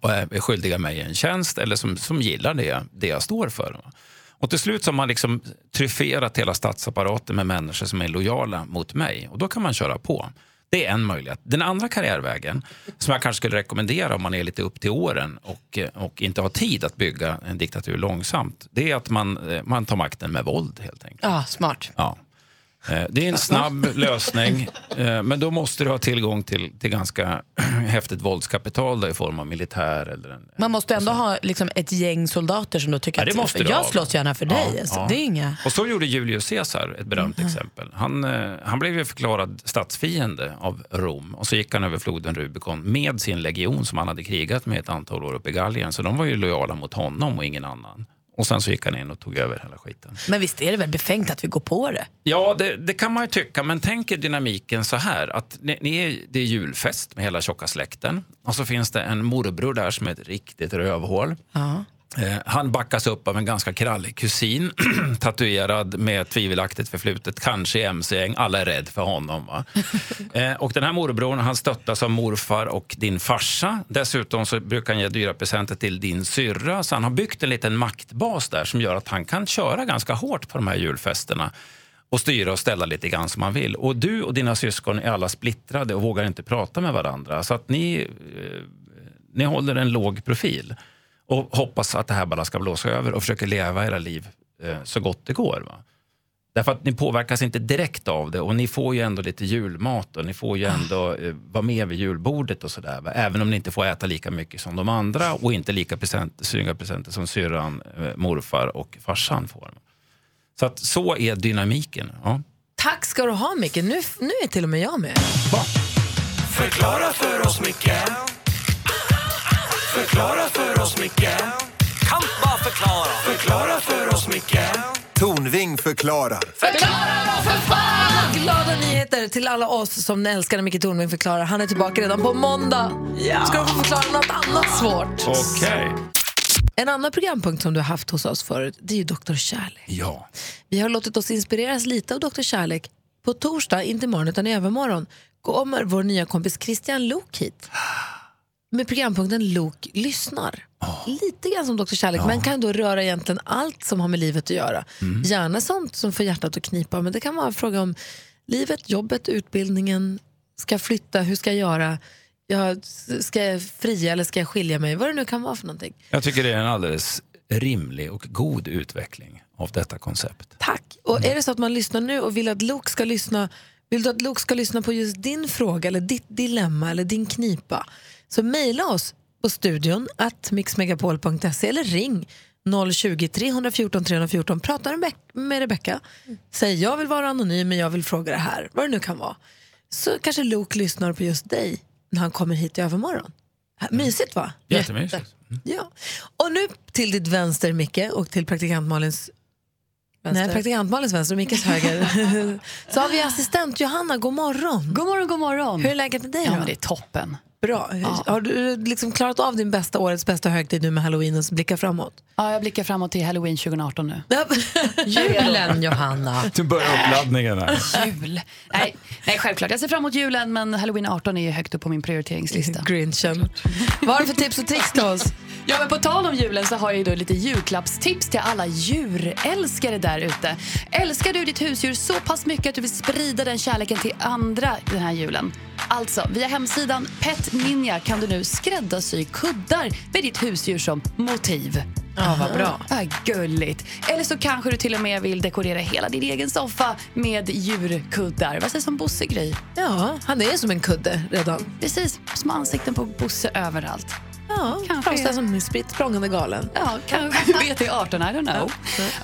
[0.00, 3.80] och är skyldiga mig en tjänst eller som, som gillar det, det jag står för.
[4.40, 5.40] Och till slut så har man liksom
[5.72, 9.28] tryfferat hela statsapparaten med människor som är lojala mot mig.
[9.30, 10.30] Och då kan man köra på.
[10.70, 11.40] Det är en möjlighet.
[11.42, 12.62] Den andra karriärvägen,
[12.98, 16.22] som jag kanske skulle rekommendera om man är lite upp till åren och, eh, och
[16.22, 19.96] inte har tid att bygga en diktatur långsamt, det är att man, eh, man tar
[19.96, 21.22] makten med våld helt enkelt.
[21.22, 21.90] Ja, smart.
[21.96, 22.18] Ja.
[22.90, 26.90] Eh, Det är en snabb lösning, eh, men då måste du ha tillgång till, till
[26.90, 27.42] ganska
[27.88, 30.06] häftigt våldskapital då, i form av militär.
[30.06, 33.42] Eller en, Man måste ändå ha liksom, ett gäng soldater som då tycker Ja, det
[33.42, 33.84] att jag ha.
[33.84, 34.70] slåss gärna för dig.
[34.74, 35.00] Ja, alltså.
[35.00, 35.06] ja.
[35.08, 35.56] Det är inga...
[35.64, 37.88] Och så gjorde Julius Caesar, ett berömt exempel.
[37.92, 42.34] Han, eh, han blev ju förklarad statsfiende av Rom och så gick han över floden
[42.34, 45.92] Rubicon med sin legion som han hade krigat med ett antal år uppe i Gallien.
[45.92, 48.06] Så de var ju lojala mot honom och ingen annan.
[48.38, 50.16] Och sen så gick han in och tog över hela skiten.
[50.28, 52.06] Men visst är det väl befängt att vi går på det?
[52.22, 55.36] Ja, det, det kan man ju tycka, men tänk er dynamiken så här.
[55.36, 59.02] Att ni, ni är, det är julfest med hela tjocka släkten och så finns det
[59.02, 61.36] en morbror där som är ett riktigt rövhål.
[61.52, 61.84] Ja.
[62.16, 64.72] Eh, han backas upp av en ganska krallig kusin,
[65.20, 68.34] tatuerad med tvivelaktigt förflutet, kanske i mc-gäng.
[68.36, 69.48] Alla är rädd för honom.
[70.32, 73.84] Eh, och den här morbrorn han stöttas av morfar och din farsa.
[73.88, 76.82] Dessutom så brukar han ge dyra presenter till din syrra.
[76.82, 80.14] Så han har byggt en liten maktbas där som gör att han kan köra ganska
[80.14, 81.52] hårt på de här julfesterna
[82.08, 83.74] och styra och ställa lite grann som man vill.
[83.74, 87.42] Och du och dina syskon är alla splittrade och vågar inte prata med varandra.
[87.42, 88.00] Så att ni,
[88.36, 88.62] eh,
[89.34, 90.74] ni håller en låg profil.
[91.28, 94.28] Och hoppas att det här bara ska blåsa över och försöker leva era liv
[94.62, 95.62] eh, så gott det går.
[95.66, 95.84] Va?
[96.54, 100.16] Därför att ni påverkas inte direkt av det och ni får ju ändå lite julmat
[100.16, 103.00] och ni får ju ändå eh, vara med vid julbordet och sådär.
[103.00, 103.10] va.
[103.10, 106.46] Även om ni inte får äta lika mycket som de andra och inte lika present,
[106.46, 109.70] snygga presenter som syrran, eh, morfar och farsan får.
[110.60, 112.12] Så att så är dynamiken.
[112.24, 112.40] Ja.
[112.74, 115.18] Tack ska du ha Micke, nu, nu är till och med jag med.
[116.50, 117.90] Förklara för oss, Micke
[119.98, 121.28] Förklara för oss, Micke
[122.00, 124.58] Kan bara förklara Förklara för oss, Micke
[125.14, 126.40] Tornving förklarar.
[126.56, 128.32] Förklara för fan!
[128.34, 131.44] Glada nyheter till alla oss som älskar när Micke Tornving förklarar.
[131.44, 132.92] Han är tillbaka redan på måndag.
[133.46, 135.26] Ska du få förklara något annat svårt?
[135.26, 135.92] Okej.
[136.76, 139.34] En annan programpunkt som du har haft hos oss förut, det är ju Dr.
[139.34, 139.84] Kärlek.
[139.86, 140.28] Ja.
[140.68, 142.42] Vi har låtit oss inspireras lite av Dr.
[142.42, 142.90] Kärlek.
[143.24, 145.06] På torsdag, inte imorgon utan i övermorgon,
[145.42, 147.70] kommer vår nya kompis Christian Lok hit.
[148.70, 150.66] Med programpunkten Lok lyssnar.
[151.06, 151.94] Lite grann som Dr.
[151.94, 154.84] Kärlek, men kan då röra egentligen allt som har med livet att göra.
[155.24, 157.94] Gärna sånt som får hjärtat att knipa, men det kan vara en fråga om
[158.46, 160.18] livet, jobbet, utbildningen,
[160.56, 161.98] ska jag flytta, hur ska jag göra?
[162.46, 162.84] Jag,
[163.20, 164.96] ska jag fria eller ska jag skilja mig?
[164.96, 165.94] Vad det nu kan vara för någonting.
[166.10, 170.54] Jag tycker det är en alldeles rimlig och god utveckling av detta koncept.
[170.58, 170.98] Tack.
[171.04, 173.48] Och är det så att man lyssnar nu och vill att Luke ska lyssna
[173.90, 177.26] vill du att Luke ska lyssna på just din fråga eller ditt dilemma eller din
[177.26, 177.86] knipa
[178.28, 182.28] så mejla oss på studion att mixmegapol.se eller ring
[182.92, 184.60] 020 314 314.
[184.60, 184.96] Prata
[185.32, 186.00] med Rebecca.
[186.50, 188.68] Säg jag vill vara anonym men jag vill fråga det här.
[188.72, 189.36] Vad det nu kan vara.
[189.90, 193.32] Så kanske Luke lyssnar på just dig när han kommer hit i övermorgon.
[193.90, 194.52] Mysigt va?
[194.68, 195.34] Jättemysigt.
[195.64, 195.90] Ja.
[196.36, 199.30] Och nu till ditt vänster Micke och till praktikant Malins
[200.22, 200.46] Vänster.
[200.46, 202.00] Nej, praktikant Malins vänster och Mickes höger.
[202.92, 204.94] så har vi assistent Johanna, god morgon.
[204.94, 205.80] God morgon, god morgon.
[205.80, 207.36] Hur är läget med dig Ja, det är toppen.
[207.62, 207.90] Bra.
[208.26, 211.76] Har du liksom klarat av din bästa årets bästa högtid nu med halloween och blickar
[211.76, 212.14] framåt?
[212.36, 214.22] Ja, jag blickar framåt till halloween 2018 nu.
[215.06, 216.42] Julen Johanna.
[216.54, 217.78] Du börjar uppladdningen här.
[218.06, 218.40] Jul.
[218.72, 218.96] Nej,
[219.26, 219.70] nej, självklart.
[219.70, 222.82] Jag ser fram emot julen, men halloween 18 är ju högt upp på min prioriteringslista.
[222.86, 223.48] Grinchen.
[224.00, 225.24] Vad har du för tips och tricks till oss?
[225.70, 229.98] Ja, men på tal om julen så har jag då lite julklappstips till alla djurälskare
[229.98, 230.56] där ute.
[230.90, 234.76] Älskar du ditt husdjur så pass mycket att du vill sprida den kärleken till andra
[234.90, 235.52] den här julen?
[235.88, 241.82] Alltså, via hemsidan Pet Ninja kan du nu skräddarsy kuddar med ditt husdjur som motiv.
[242.16, 242.80] Ja, vad bra.
[242.90, 243.84] Ja, gulligt.
[244.08, 248.60] Eller så kanske du till och med vill dekorera hela din egen soffa med djurkuddar.
[248.60, 249.54] Vad sägs om Bosse Gry?
[249.76, 251.64] Ja, han är som en kudde redan.
[251.80, 254.27] Precis, små ansikten på Bosse överallt.
[254.48, 256.70] Ja, Kanske är- som spritt språngande galen.
[256.74, 258.72] Ja, kanske BT18, I don't know.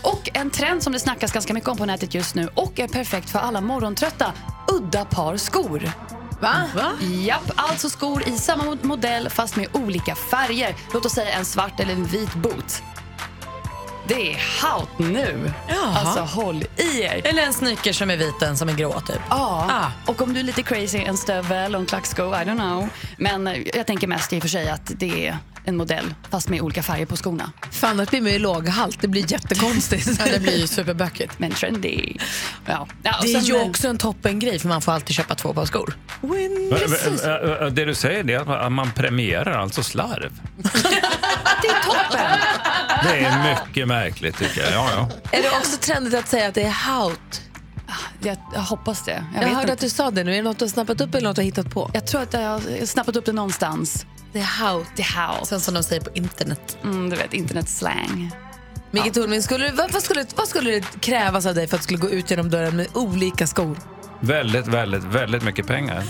[0.02, 2.88] Och en trend som det snackas ganska mycket om på nätet just nu och är
[2.88, 4.32] perfekt för alla morgontrötta,
[4.72, 5.92] udda par skor.
[6.40, 6.54] Va?
[7.00, 10.76] Japp, alltså skor i samma mod- modell fast med olika färger.
[10.92, 12.82] Låt oss säga en svart eller en vit boot.
[14.08, 15.52] Det är haut nu.
[15.68, 15.98] Jaha.
[15.98, 17.20] Alltså håll i er.
[17.26, 19.20] Eller en sneaker som är vit och en som är grå typ.
[19.30, 22.88] Ja, och om du är lite crazy, en stövel och en klacksko, I don't know.
[23.16, 26.60] Men jag tänker mest i och för sig att det är en modell fast med
[26.60, 27.52] olika färger på skorna.
[27.72, 29.00] Fan, annars blir man ju låghalt.
[29.00, 30.08] Det blir jättekonstigt.
[30.18, 31.38] Ja, det blir ju superbökigt.
[31.38, 32.16] Men trendy.
[32.66, 32.86] Ja.
[33.02, 35.64] Ja, Det är ju eh, också en toppengrej för man får alltid köpa två par
[35.64, 35.96] skor.
[36.70, 37.24] Precis.
[37.24, 40.32] Ä- ä- Det du säger är att man- att man premierar alltså slarv.
[41.62, 42.38] Det är toppen!
[43.04, 44.72] Det är mycket märkligt tycker jag.
[44.72, 45.08] Ja, ja.
[45.38, 47.40] Är det också trendigt att säga att det är haut?
[48.20, 49.24] Jag, jag hoppas det.
[49.34, 49.72] Jag, vet hörde inte.
[49.72, 50.32] att du sa det nu.
[50.32, 51.90] Är det något du har snappat upp eller något du har hittat på?
[51.94, 54.06] Jag tror att jag har snappat upp det någonstans.
[54.42, 54.86] Haut.
[54.96, 55.46] Det är haut.
[55.46, 56.78] Sen som de säger på internet.
[56.84, 58.30] Mm, du vet, internetslang.
[58.90, 61.84] Micke Tornving, skulle, vad, vad, skulle, vad skulle det krävas av dig för att du
[61.84, 63.78] skulle gå ut genom dörren med olika skor?
[64.20, 66.02] Väldigt, väldigt, väldigt mycket pengar.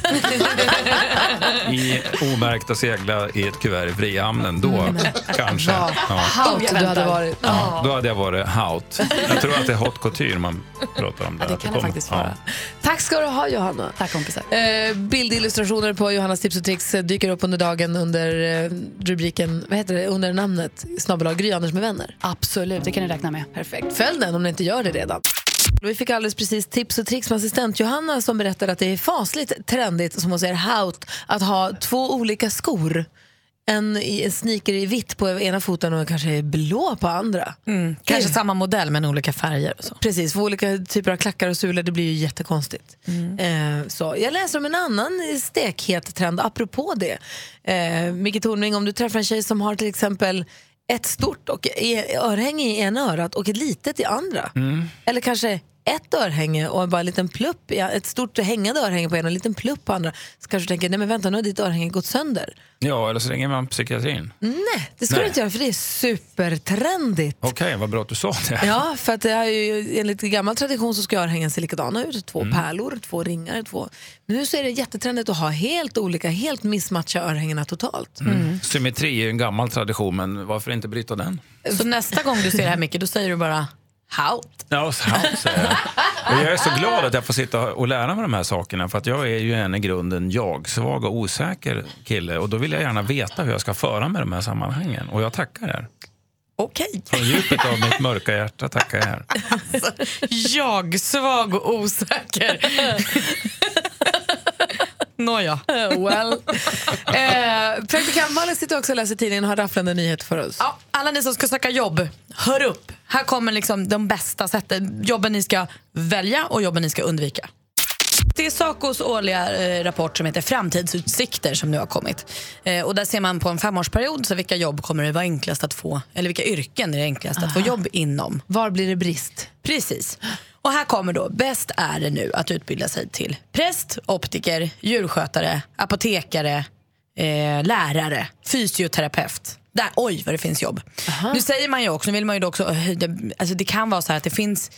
[1.70, 2.02] I
[2.34, 4.61] omärkt och segla i ett kuvert i Frihamnen.
[4.61, 4.94] Då
[5.36, 5.70] kanske.
[5.72, 6.14] Vad Ja.
[6.16, 7.36] haut du hade varit.
[7.42, 9.00] Ja, då hade jag varit haut.
[9.28, 10.62] Jag tror att det är haute couture man
[10.96, 11.38] pratar om.
[11.38, 11.44] Där.
[11.44, 12.16] Ja, det kan det kommer- faktiskt ja.
[12.16, 12.34] vara.
[12.82, 13.90] Tack ska du ha Johanna.
[13.98, 14.42] Tack kompisar.
[14.50, 18.70] Eh, bildillustrationer på Johannas tips och tricks eh, dyker upp under dagen under eh,
[19.05, 22.16] rubriken, vad heter det, under namnet snabbelag Gry Anders med vänner.
[22.20, 23.44] Absolut, det kan ni räkna med.
[23.55, 23.96] Perfekt.
[23.96, 25.20] Följ den om ni inte gör det redan.
[25.82, 28.96] Vi fick alldeles precis tips och tricks med assistent Johanna som berättade att det är
[28.96, 33.04] fasligt trendigt, som hon säger, haut, att ha två olika skor.
[33.66, 37.54] En, en sneaker i vitt på ena foten och kanske blå på andra.
[38.04, 39.74] Kanske samma modell men olika färger.
[39.78, 39.94] Och så.
[39.94, 42.96] Precis, för olika typer av klackar och sulor, det blir ju jättekonstigt.
[43.38, 44.14] Eh, så.
[44.18, 45.12] Jag läser om en annan
[45.42, 47.18] stekhet trend apropå det.
[47.72, 50.44] Eh, Micke Tornving, om du träffar en tjej som har till exempel
[50.93, 54.51] ett stort och e- örhänge i ena örat och ett litet i andra.
[55.05, 59.26] Eller kanske ett örhänge och bara en liten plupp, ett stort hängande örhänge på ena
[59.26, 61.43] och en liten plupp på andra så kanske du tänker, nej men vänta nu har
[61.43, 62.55] ditt örhänge gått sönder.
[62.78, 64.32] Ja, eller så ringer man psykiatrin.
[64.39, 64.55] Nej,
[64.99, 65.24] det ska Nej.
[65.24, 67.39] du inte göra för det är supertrendigt.
[67.41, 68.61] Okej, vad bra att du sa det.
[68.66, 72.26] Ja, för att det är ju, enligt gammal tradition så ska örhängen se likadana ut.
[72.26, 72.53] Två Mm.
[72.55, 73.89] pärlor, två ringar, två...
[74.26, 78.20] Nu så är det jättetrendigt att ha helt olika, helt missmatcha örhängena totalt.
[78.20, 78.61] Mm.
[78.61, 81.41] Symmetri är ju en gammal tradition, men varför inte bryta den?
[81.78, 83.66] Så nästa gång du ser det här Micke, då säger du bara
[84.16, 84.66] Haut.
[84.68, 85.72] Ja, här säger jag.
[86.36, 88.88] Och jag är så glad att jag får sitta och lära mig de här sakerna
[88.88, 92.72] för att jag är ju en i grunden jag-svag och osäker kille och då vill
[92.72, 95.86] jag gärna veta hur jag ska föra med de här sammanhangen och jag tackar er.
[96.56, 97.02] Okej.
[97.06, 99.24] Från djupet av mitt mörka hjärta tackar jag er.
[100.56, 102.58] Jag, svag och osäker.
[105.16, 105.60] Nåja.
[105.90, 106.32] well.
[107.06, 110.56] eh, Praktikant Malin sitter också och läser tidningen och har rafflande nyheter för oss.
[110.58, 112.92] Ja, alla ni som ska söka jobb, hör upp.
[113.06, 115.02] Här kommer liksom de bästa sätten.
[115.04, 117.48] Jobben ni ska välja och jobben ni ska undvika.
[118.36, 122.26] Det är Sacos årliga eh, rapport som heter Framtidsutsikter som nu har kommit.
[122.64, 125.64] Eh, och där ser man på en femårsperiod så vilka jobb kommer det vara enklast
[125.64, 127.68] att få, eller vilka yrken är det enklast att få Aha.
[127.68, 128.42] jobb inom.
[128.46, 129.48] Var blir det brist?
[129.62, 130.18] Precis.
[130.64, 135.62] Och här kommer då, bäst är det nu att utbilda sig till präst, optiker, djurskötare,
[135.76, 136.64] apotekare,
[137.18, 139.58] eh, lärare, fysioterapeut.
[139.72, 140.80] Där, oj vad det finns jobb.
[141.34, 143.08] Nu säger man ju också, nu vill man ju också höja,
[143.38, 144.70] alltså det kan vara så här att det finns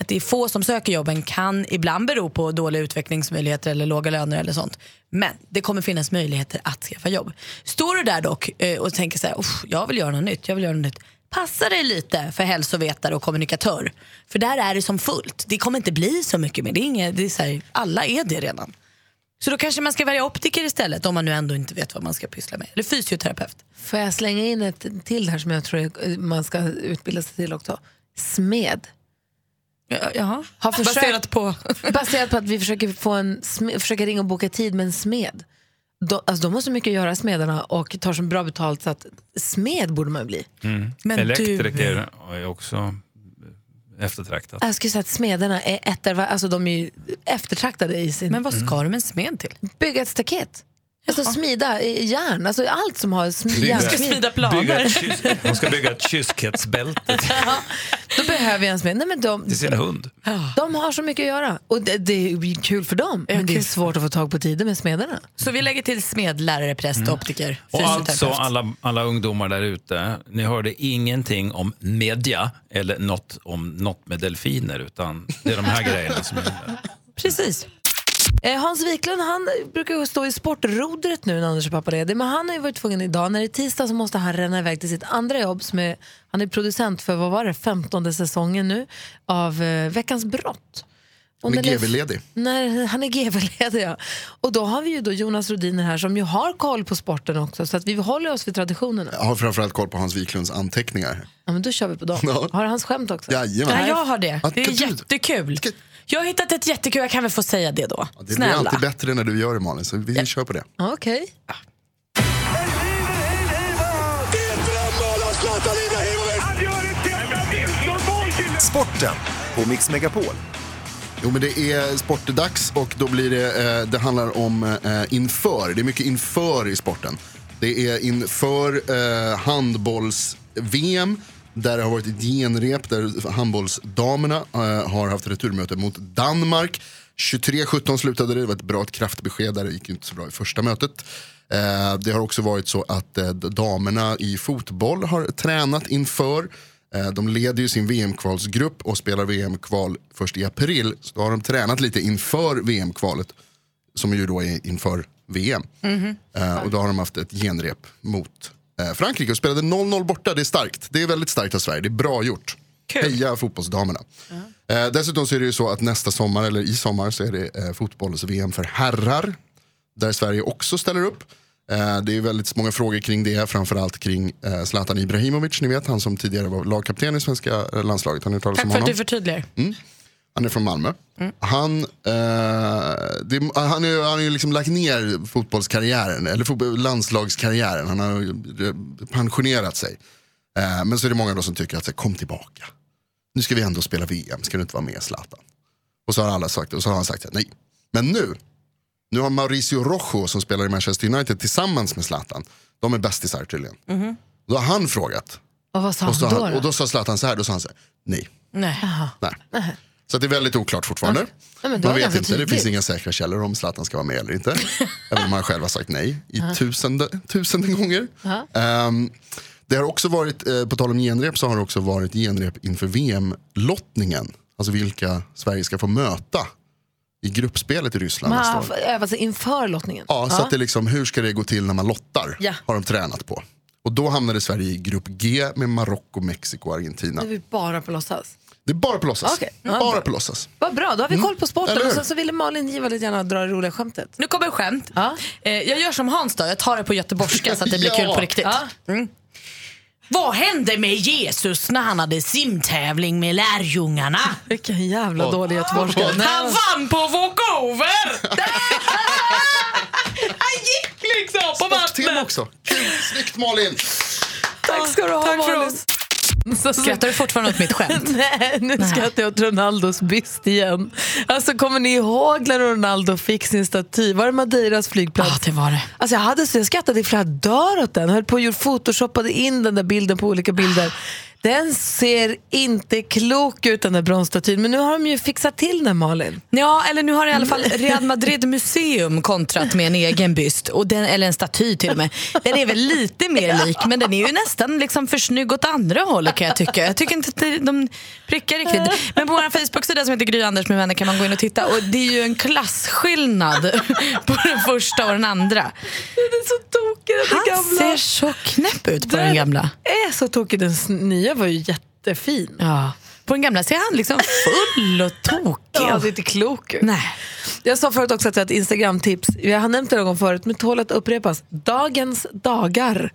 [0.00, 4.10] att det är få som söker jobben kan ibland bero på dåliga utvecklingsmöjligheter eller låga
[4.10, 4.78] löner eller sånt.
[5.10, 7.32] Men det kommer finnas möjligheter att skaffa jobb.
[7.64, 10.48] Står du där dock eh, och tänker så här, "Uff, jag vill göra något nytt,
[10.48, 10.98] jag vill göra något nytt.
[11.34, 13.92] Passa dig lite för hälsovetare och kommunikatör.
[14.28, 15.44] För där är det som fullt.
[15.48, 16.72] Det kommer inte bli så mycket mer.
[16.72, 18.72] Det är inget, det är här, alla är det redan.
[19.44, 22.02] Så då kanske man ska välja optiker istället om man nu ändå inte vet vad
[22.02, 22.68] man ska pyssla med.
[22.72, 23.56] Eller fysioterapeut.
[23.76, 27.52] Får jag slänga in ett till här som jag tror man ska utbilda sig till
[27.52, 27.80] också?
[28.16, 28.86] Smed.
[30.14, 30.44] Jaha.
[30.58, 31.54] Har försökt, Baserat på?
[31.92, 33.42] baserat på att vi försöker, få en
[33.80, 35.44] försöker ringa och boka tid med en smed.
[36.00, 38.90] De, alltså de har så mycket att göra smederna och tar så bra betalt så
[38.90, 40.46] att smed borde man bli.
[40.62, 40.90] Mm.
[41.04, 42.94] Men Elektriker är också
[43.98, 44.62] eftertraktat.
[44.62, 46.90] Jag skulle säga att smederna är etter, alltså de är ju
[47.24, 48.32] eftertraktade i sin...
[48.32, 49.54] Men vad ska de med en smed till?
[49.78, 50.64] Bygga ett staket.
[51.06, 54.26] Alltså smida järn, alltså allt som har sm- järnsmid.
[54.60, 57.00] Bygga ett kyss, de ska bygga ett kyskhetsbälte
[57.46, 57.56] Ja,
[58.16, 58.96] Då behöver jag en smed.
[58.96, 60.10] Nej, men de, till sin hund.
[60.56, 63.24] de har så mycket att göra och det, det är kul för dem.
[63.28, 65.20] Men det är svårt att få tag på tider med smederna.
[65.36, 68.40] Så vi lägger till smed, lärare, präst, optiker, Och alltså fysioterapeut.
[68.46, 74.20] alla, alla ungdomar där ute, ni hörde ingenting om media eller något om något med
[74.20, 76.78] delfiner utan det är de här grejerna som gäller.
[77.16, 77.66] Precis.
[78.44, 82.48] Eh, Hans Wiklund han brukar stå i sportrodret nu när Anders är pappaledig men han
[82.48, 84.88] har ju varit tvungen idag, när det är tisdag så måste han ränna iväg till
[84.88, 85.96] sitt andra jobb som är,
[86.30, 88.86] han är producent för, vad var det, femtonde säsongen nu
[89.26, 90.84] av eh, Veckans brott.
[91.44, 92.20] Och Han är det- GV-ledig.
[92.88, 93.96] Han är GV-ledig ja.
[94.40, 97.36] Och då har vi ju då Jonas Rodiner här som ju har koll på sporten
[97.36, 99.10] också så att vi håller oss vid traditionerna.
[99.12, 101.26] Jag har framförallt koll på Hans Wiklunds anteckningar.
[101.46, 102.18] Ja, men då kör vi på dem.
[102.22, 102.48] Ja.
[102.52, 103.32] Har du hans skämt också?
[103.32, 103.78] Jajamän.
[103.80, 104.40] Ja, jag har det.
[104.42, 105.58] Ja, Det är jättekul.
[106.06, 108.08] Jag har hittat ett jättekul, jag kan väl få säga det då?
[108.18, 108.54] Det blir Snälla.
[108.56, 110.62] alltid bättre när du gör det Malin, så vi kör på det.
[110.78, 111.26] Okej.
[118.60, 119.14] Sporten
[119.54, 120.24] på Mix Megapol.
[121.24, 125.74] Jo men det är sportdags och då blir det, eh, det handlar om eh, inför.
[125.74, 127.16] Det är mycket inför i sporten.
[127.60, 131.20] Det är inför eh, handbolls-VM
[131.54, 136.82] där det har varit ett genrep där handbollsdamerna eh, har haft returmöte mot Danmark.
[137.16, 140.28] 23-17 slutade det, det var ett bra ett kraftbesked där, det gick inte så bra
[140.28, 141.04] i första mötet.
[141.48, 146.48] Eh, det har också varit så att eh, damerna i fotboll har tränat inför.
[146.94, 150.94] Eh, De leder ju sin VM-kvalsgrupp och spelar VM-kval först i april.
[151.00, 153.28] Så då har de tränat lite inför VM-kvalet,
[153.94, 155.62] som ju då är inför VM.
[155.80, 156.16] Mhm.
[156.36, 160.34] Eh, Och då har de haft ett genrep mot eh, Frankrike och spelade 0-0 borta.
[160.34, 160.86] Det är starkt.
[160.90, 161.80] Det är väldigt starkt av Sverige.
[161.80, 162.56] Det är bra gjort.
[162.94, 164.00] Heja fotbollsdamerna.
[164.68, 167.32] Eh, dessutom så är det ju så att nästa sommar, eller i sommar, så är
[167.32, 169.34] det fotbolls-VM för herrar.
[169.96, 171.24] Där Sverige också ställer upp.
[171.70, 175.86] Eh, det är väldigt många frågor kring det, framförallt kring eh, Zlatan Ibrahimovic, ni vet
[175.86, 178.24] han som tidigare var lagkapten i svenska eh, landslaget.
[178.24, 179.44] Har ni Tack om för att du förtydligar.
[179.56, 179.74] Mm.
[180.34, 180.92] Han är från Malmö.
[181.38, 181.84] Han, eh,
[183.24, 187.88] det, han, är, han har ju liksom lagt ner fotbollskarriären, eller fotboll, landslagskarriären.
[187.88, 189.98] Han har pensionerat sig.
[190.58, 192.64] Eh, men så är det många då som tycker att så, kom tillbaka.
[193.34, 195.40] Nu ska vi ändå spela VM, ska du inte vara med Zlatan?
[196.06, 197.50] Och så har alla sagt och så har han sagt nej.
[197.92, 198.34] Men nu,
[199.10, 202.44] nu har Mauricio Rojo som spelar i Manchester United tillsammans med Zlatan,
[202.80, 203.76] de är bästisar tydligen.
[203.86, 204.16] Mhm.
[204.48, 205.40] Då har han frågat.
[205.74, 206.42] Och vad sa Och, så han då?
[206.42, 206.56] han, då?
[206.56, 207.76] och då sa Zlatan så här, då sa han så här,
[208.06, 208.28] nej.
[208.52, 208.78] Nej.
[209.52, 209.76] Nej.
[210.10, 211.26] Så att det är väldigt oklart fortfarande.
[211.62, 212.50] Ja, Man det vet inte, det tydligt.
[212.50, 214.56] finns inga säkra källor om Zlatan ska vara med eller inte.
[215.10, 218.06] Även om han själv har sagt nej i tusende, tusende gånger.
[218.54, 219.10] Ehm,
[219.66, 222.64] det har också varit, eh, på tal om genrep, så har det också varit genrep
[222.64, 224.32] inför VM-lottningen.
[224.58, 226.38] Alltså vilka Sverige ska få möta
[227.24, 228.62] i gruppspelet i Ryssland Man har år.
[228.62, 230.04] fått öva sig inför lottningen.
[230.08, 232.36] Ja, så att det liksom, hur ska det gå till när man lottar?
[232.40, 232.54] Ja.
[232.66, 233.42] Har de tränat på.
[233.84, 237.22] Och då hamnade Sverige i grupp G med Marocko, Mexiko och Argentina.
[237.22, 238.34] Nu är bara på låtsas.
[238.66, 239.38] Det är bara på låtsas.
[239.38, 240.48] Det ja, bara på låtsas.
[240.58, 241.26] Vad bra, då har vi Mm.
[241.26, 241.72] koll på sporten.
[241.76, 241.90] Eller hur?
[241.90, 244.08] Och sen så ville Malin Giva lite gärna dra det roliga skämtet.
[244.16, 244.90] Nu kommer skämt.
[245.42, 247.90] Eh, jag gör som Hans då, jag tar det på göteborgska så att det blir
[247.92, 247.96] Ja.
[247.96, 248.44] kul på riktigt.
[248.44, 248.92] Ja.
[248.92, 249.08] Mm.
[250.08, 254.20] Vad hände med Jesus när han hade simtävling med lärjungarna?
[254.44, 256.06] Vilken jävla dålig göteborgska.
[256.06, 258.28] Han vann på walkover!
[260.38, 262.22] han gick liksom på vattnet.
[262.22, 262.48] också.
[262.64, 263.76] Kul, snyggt Malin!
[264.60, 265.76] Tack ska du ha Tack för Malin.
[266.74, 268.10] Skrattar du fortfarande åt mitt skämt?
[268.16, 270.90] Nej, nu skrattar jag åt Ronaldos byst igen.
[271.26, 274.12] Alltså kommer ni ihåg när Ronaldo fick sin staty?
[274.12, 275.30] Var det Madeiras flygplats?
[275.30, 275.82] Ja, det var det.
[275.98, 278.08] Alltså jag, hade så jag skrattade i flera dagar åt den.
[278.08, 280.92] Höll på och photoshoppade in den där bilden på olika bilder.
[281.44, 284.62] Den ser inte klok ut den där bronsstatyn.
[284.62, 286.40] Men nu har de ju fixat till den Malin.
[286.50, 290.68] Ja, eller nu har i alla fall Real Madrid Museum kontrat med en egen byst,
[290.68, 292.10] och den, eller en staty till och med.
[292.42, 295.64] Den är väl lite mer lik, men den är ju nästan liksom för snygg åt
[295.64, 296.84] andra hållet kan jag tycka.
[296.86, 297.88] Jag tycker inte att de
[298.28, 299.12] prickar riktigt.
[299.14, 301.38] Men på vår Facebook-sida som heter Gry Anders med vänner kan man gå in och
[301.38, 303.62] titta och det är ju en klasskillnad
[304.26, 305.62] på den första och den andra.
[306.14, 307.78] Den är så tokig den Han gamla.
[307.78, 309.70] ser så knäpp ut på den gamla.
[310.14, 310.60] Så tokig.
[310.60, 312.56] Den nya var ju jättefin.
[312.58, 312.92] Ja.
[313.24, 315.58] På den gamla ser han liksom full och tokig.
[315.72, 316.82] Ja, det är inte klok ut.
[316.82, 317.02] Nej.
[317.62, 319.28] Jag sa förut också att jag har ett Instagram-tips.
[319.42, 321.42] Jag har nämnt det någon gång förut, men tål att upprepas.
[321.48, 323.12] Dagens dagar.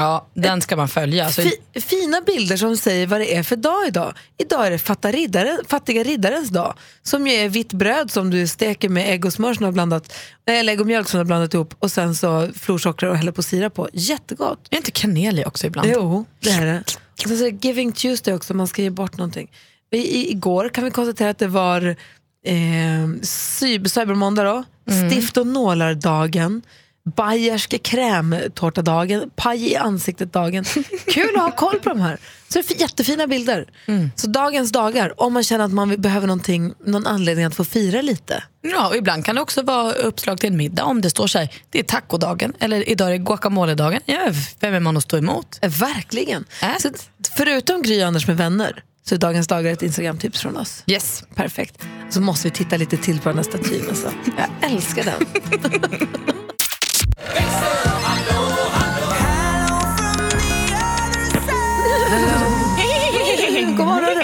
[0.00, 1.24] Ja, den ska man följa.
[1.26, 4.14] Alltså, Fi, fina bilder som säger vad det är för dag idag.
[4.38, 6.74] Idag är det fatta riddaren, fattiga riddarens dag.
[7.02, 9.72] Som ju är vitt bröd som du steker med ägg och smör som du har
[9.72, 10.12] blandat,
[10.46, 13.32] eller ägg och mjölk som du har blandat ihop och sen så florsocker och häller
[13.32, 13.88] på sirap på.
[13.92, 14.58] Jättegott.
[14.70, 15.88] är inte kanel i också ibland?
[15.94, 16.82] Jo, det är det.
[17.22, 19.50] Och sen så är det Giving Tuesday också, man ska ge bort någonting.
[19.92, 21.96] I, igår kan vi konstatera att det var
[22.46, 22.52] eh,
[23.22, 24.64] cy- cybermåndag då,
[25.10, 26.62] stift och nålar-dagen,
[27.16, 30.64] bayerska krämtårtadagen, paj i ansiktet-dagen.
[31.06, 32.18] Kul att ha koll på de här.
[32.48, 33.66] Så det är jättefina bilder.
[34.16, 38.02] Så dagens dagar, om man känner att man behöver någonting, någon anledning att få fira
[38.02, 38.44] lite.
[38.62, 41.38] Ja, och ibland kan det också vara uppslag till en middag om det står så
[41.38, 44.00] här, det är tacodagen eller idag är det guacamoledagen.
[44.04, 44.18] Ja,
[44.60, 45.58] vem är man att stå emot?
[45.62, 46.44] Eh, Verkligen.
[46.80, 50.82] Så, att förutom Gry Anders med vänner så är dagens dagar ett Instagram-tips från oss.
[50.86, 51.24] Yes.
[51.34, 51.84] Perfekt.
[52.10, 53.84] Så måste vi titta lite till på den här statyn.
[53.88, 54.12] Alltså.
[54.60, 55.26] Jag älskar den.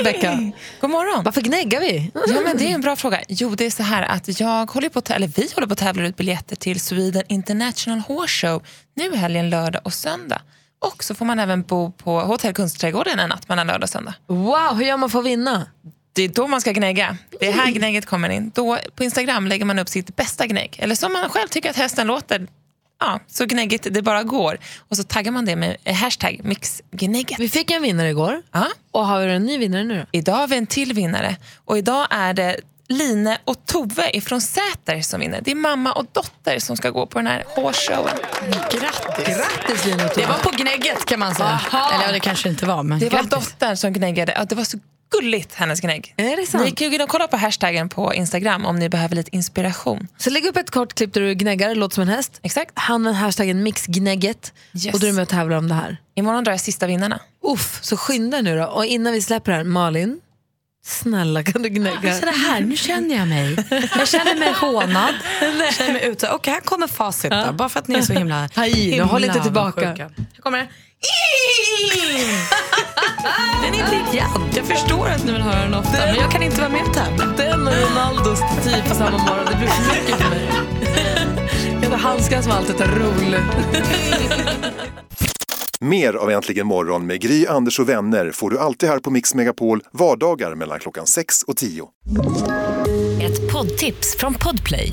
[0.07, 0.53] Rebecka.
[0.81, 1.25] God morgon.
[1.25, 2.11] Varför gnäggar vi?
[2.15, 3.21] Ja, men det är en bra fråga.
[3.29, 6.07] Jo, det är så här att jag håller på eller vi håller på att tävla
[6.07, 8.63] ut biljetter till Sweden International Horse Show
[8.95, 10.41] nu helgen lördag och söndag.
[10.79, 14.15] Och så får man även bo på Hotell Kungsträdgården en natt mellan lördag och söndag.
[14.27, 15.67] Wow, hur gör man för att vinna?
[16.13, 17.17] Det är då man ska gnägga.
[17.41, 18.53] Det är här gnägget kommer in.
[18.55, 20.77] Då på Instagram lägger man upp sitt bästa gnägg.
[20.79, 22.47] Eller som man själv tycker att hästen låter.
[23.01, 24.59] Ja, så gnäggigt det bara går.
[24.88, 27.38] Och så taggar man det med eh, hashtag mixgnägget.
[27.40, 28.42] Vi fick en vinnare igår.
[28.53, 28.66] Ja.
[28.92, 30.18] Och har vi en ny vinnare nu då?
[30.18, 31.36] Idag har vi en till vinnare.
[31.64, 32.57] Och idag är det
[32.88, 35.40] Line och Tove ifrån Säter som vinner.
[35.44, 38.16] Det är mamma och dotter som ska gå på den här hårshowen.
[38.70, 39.26] Grattis!
[39.36, 40.26] Grattis Lina och Tove.
[40.26, 41.49] Det var på gnägget kan man säga.
[41.72, 41.90] Aha.
[41.94, 43.30] Eller ja, det kanske inte var, men Det var grattis.
[43.51, 44.32] dottern som gnäggade.
[44.36, 44.78] Ja, det var så
[45.11, 46.15] gulligt, hennes gnägg.
[46.17, 46.65] Är det sant?
[46.65, 50.09] Ni kan ju kolla på hashtaggen på Instagram om ni behöver lite inspiration.
[50.19, 52.41] Så lägg upp ett kort klipp där du gnäggar, låter som en häst.
[52.43, 52.71] Exakt.
[52.75, 54.53] Han med hashtaggen mixgnägget.
[54.85, 54.95] Yes.
[54.95, 55.97] Och du är med och tävlar om det här.
[56.15, 57.21] Imorgon drar jag sista vinnarna.
[57.45, 58.65] Uff, så skynda nu då.
[58.65, 60.21] Och innan vi släpper det här, Malin.
[60.87, 62.15] Snälla kan du gnägga?
[62.15, 63.57] Så det här, nu känner jag mig.
[63.99, 65.15] Jag känner mig hånad.
[65.41, 66.31] Jag känner mig ute.
[66.31, 67.53] Okej, här kommer facit då.
[67.53, 69.87] Bara för att ni är så himla i, nu, håll inte tillbaka.
[69.87, 70.67] Här kommer den.
[73.62, 74.57] Den är briljant.
[74.57, 76.94] Jag förstår att ni vill höra den ofta, men jag kan inte vara med och
[76.94, 77.24] tävla.
[77.26, 80.49] Den och Ronaldos staty på samma morgon, det blir för mycket för mig.
[81.82, 83.36] Jag hade handskas med allt detta roll.
[85.80, 89.34] Mer av Äntligen morgon med Gry, Anders och vänner får du alltid här på Mix
[89.34, 91.88] Megapol vardagar mellan klockan 6 och 10.
[93.22, 94.92] Ett poddtips från Podplay.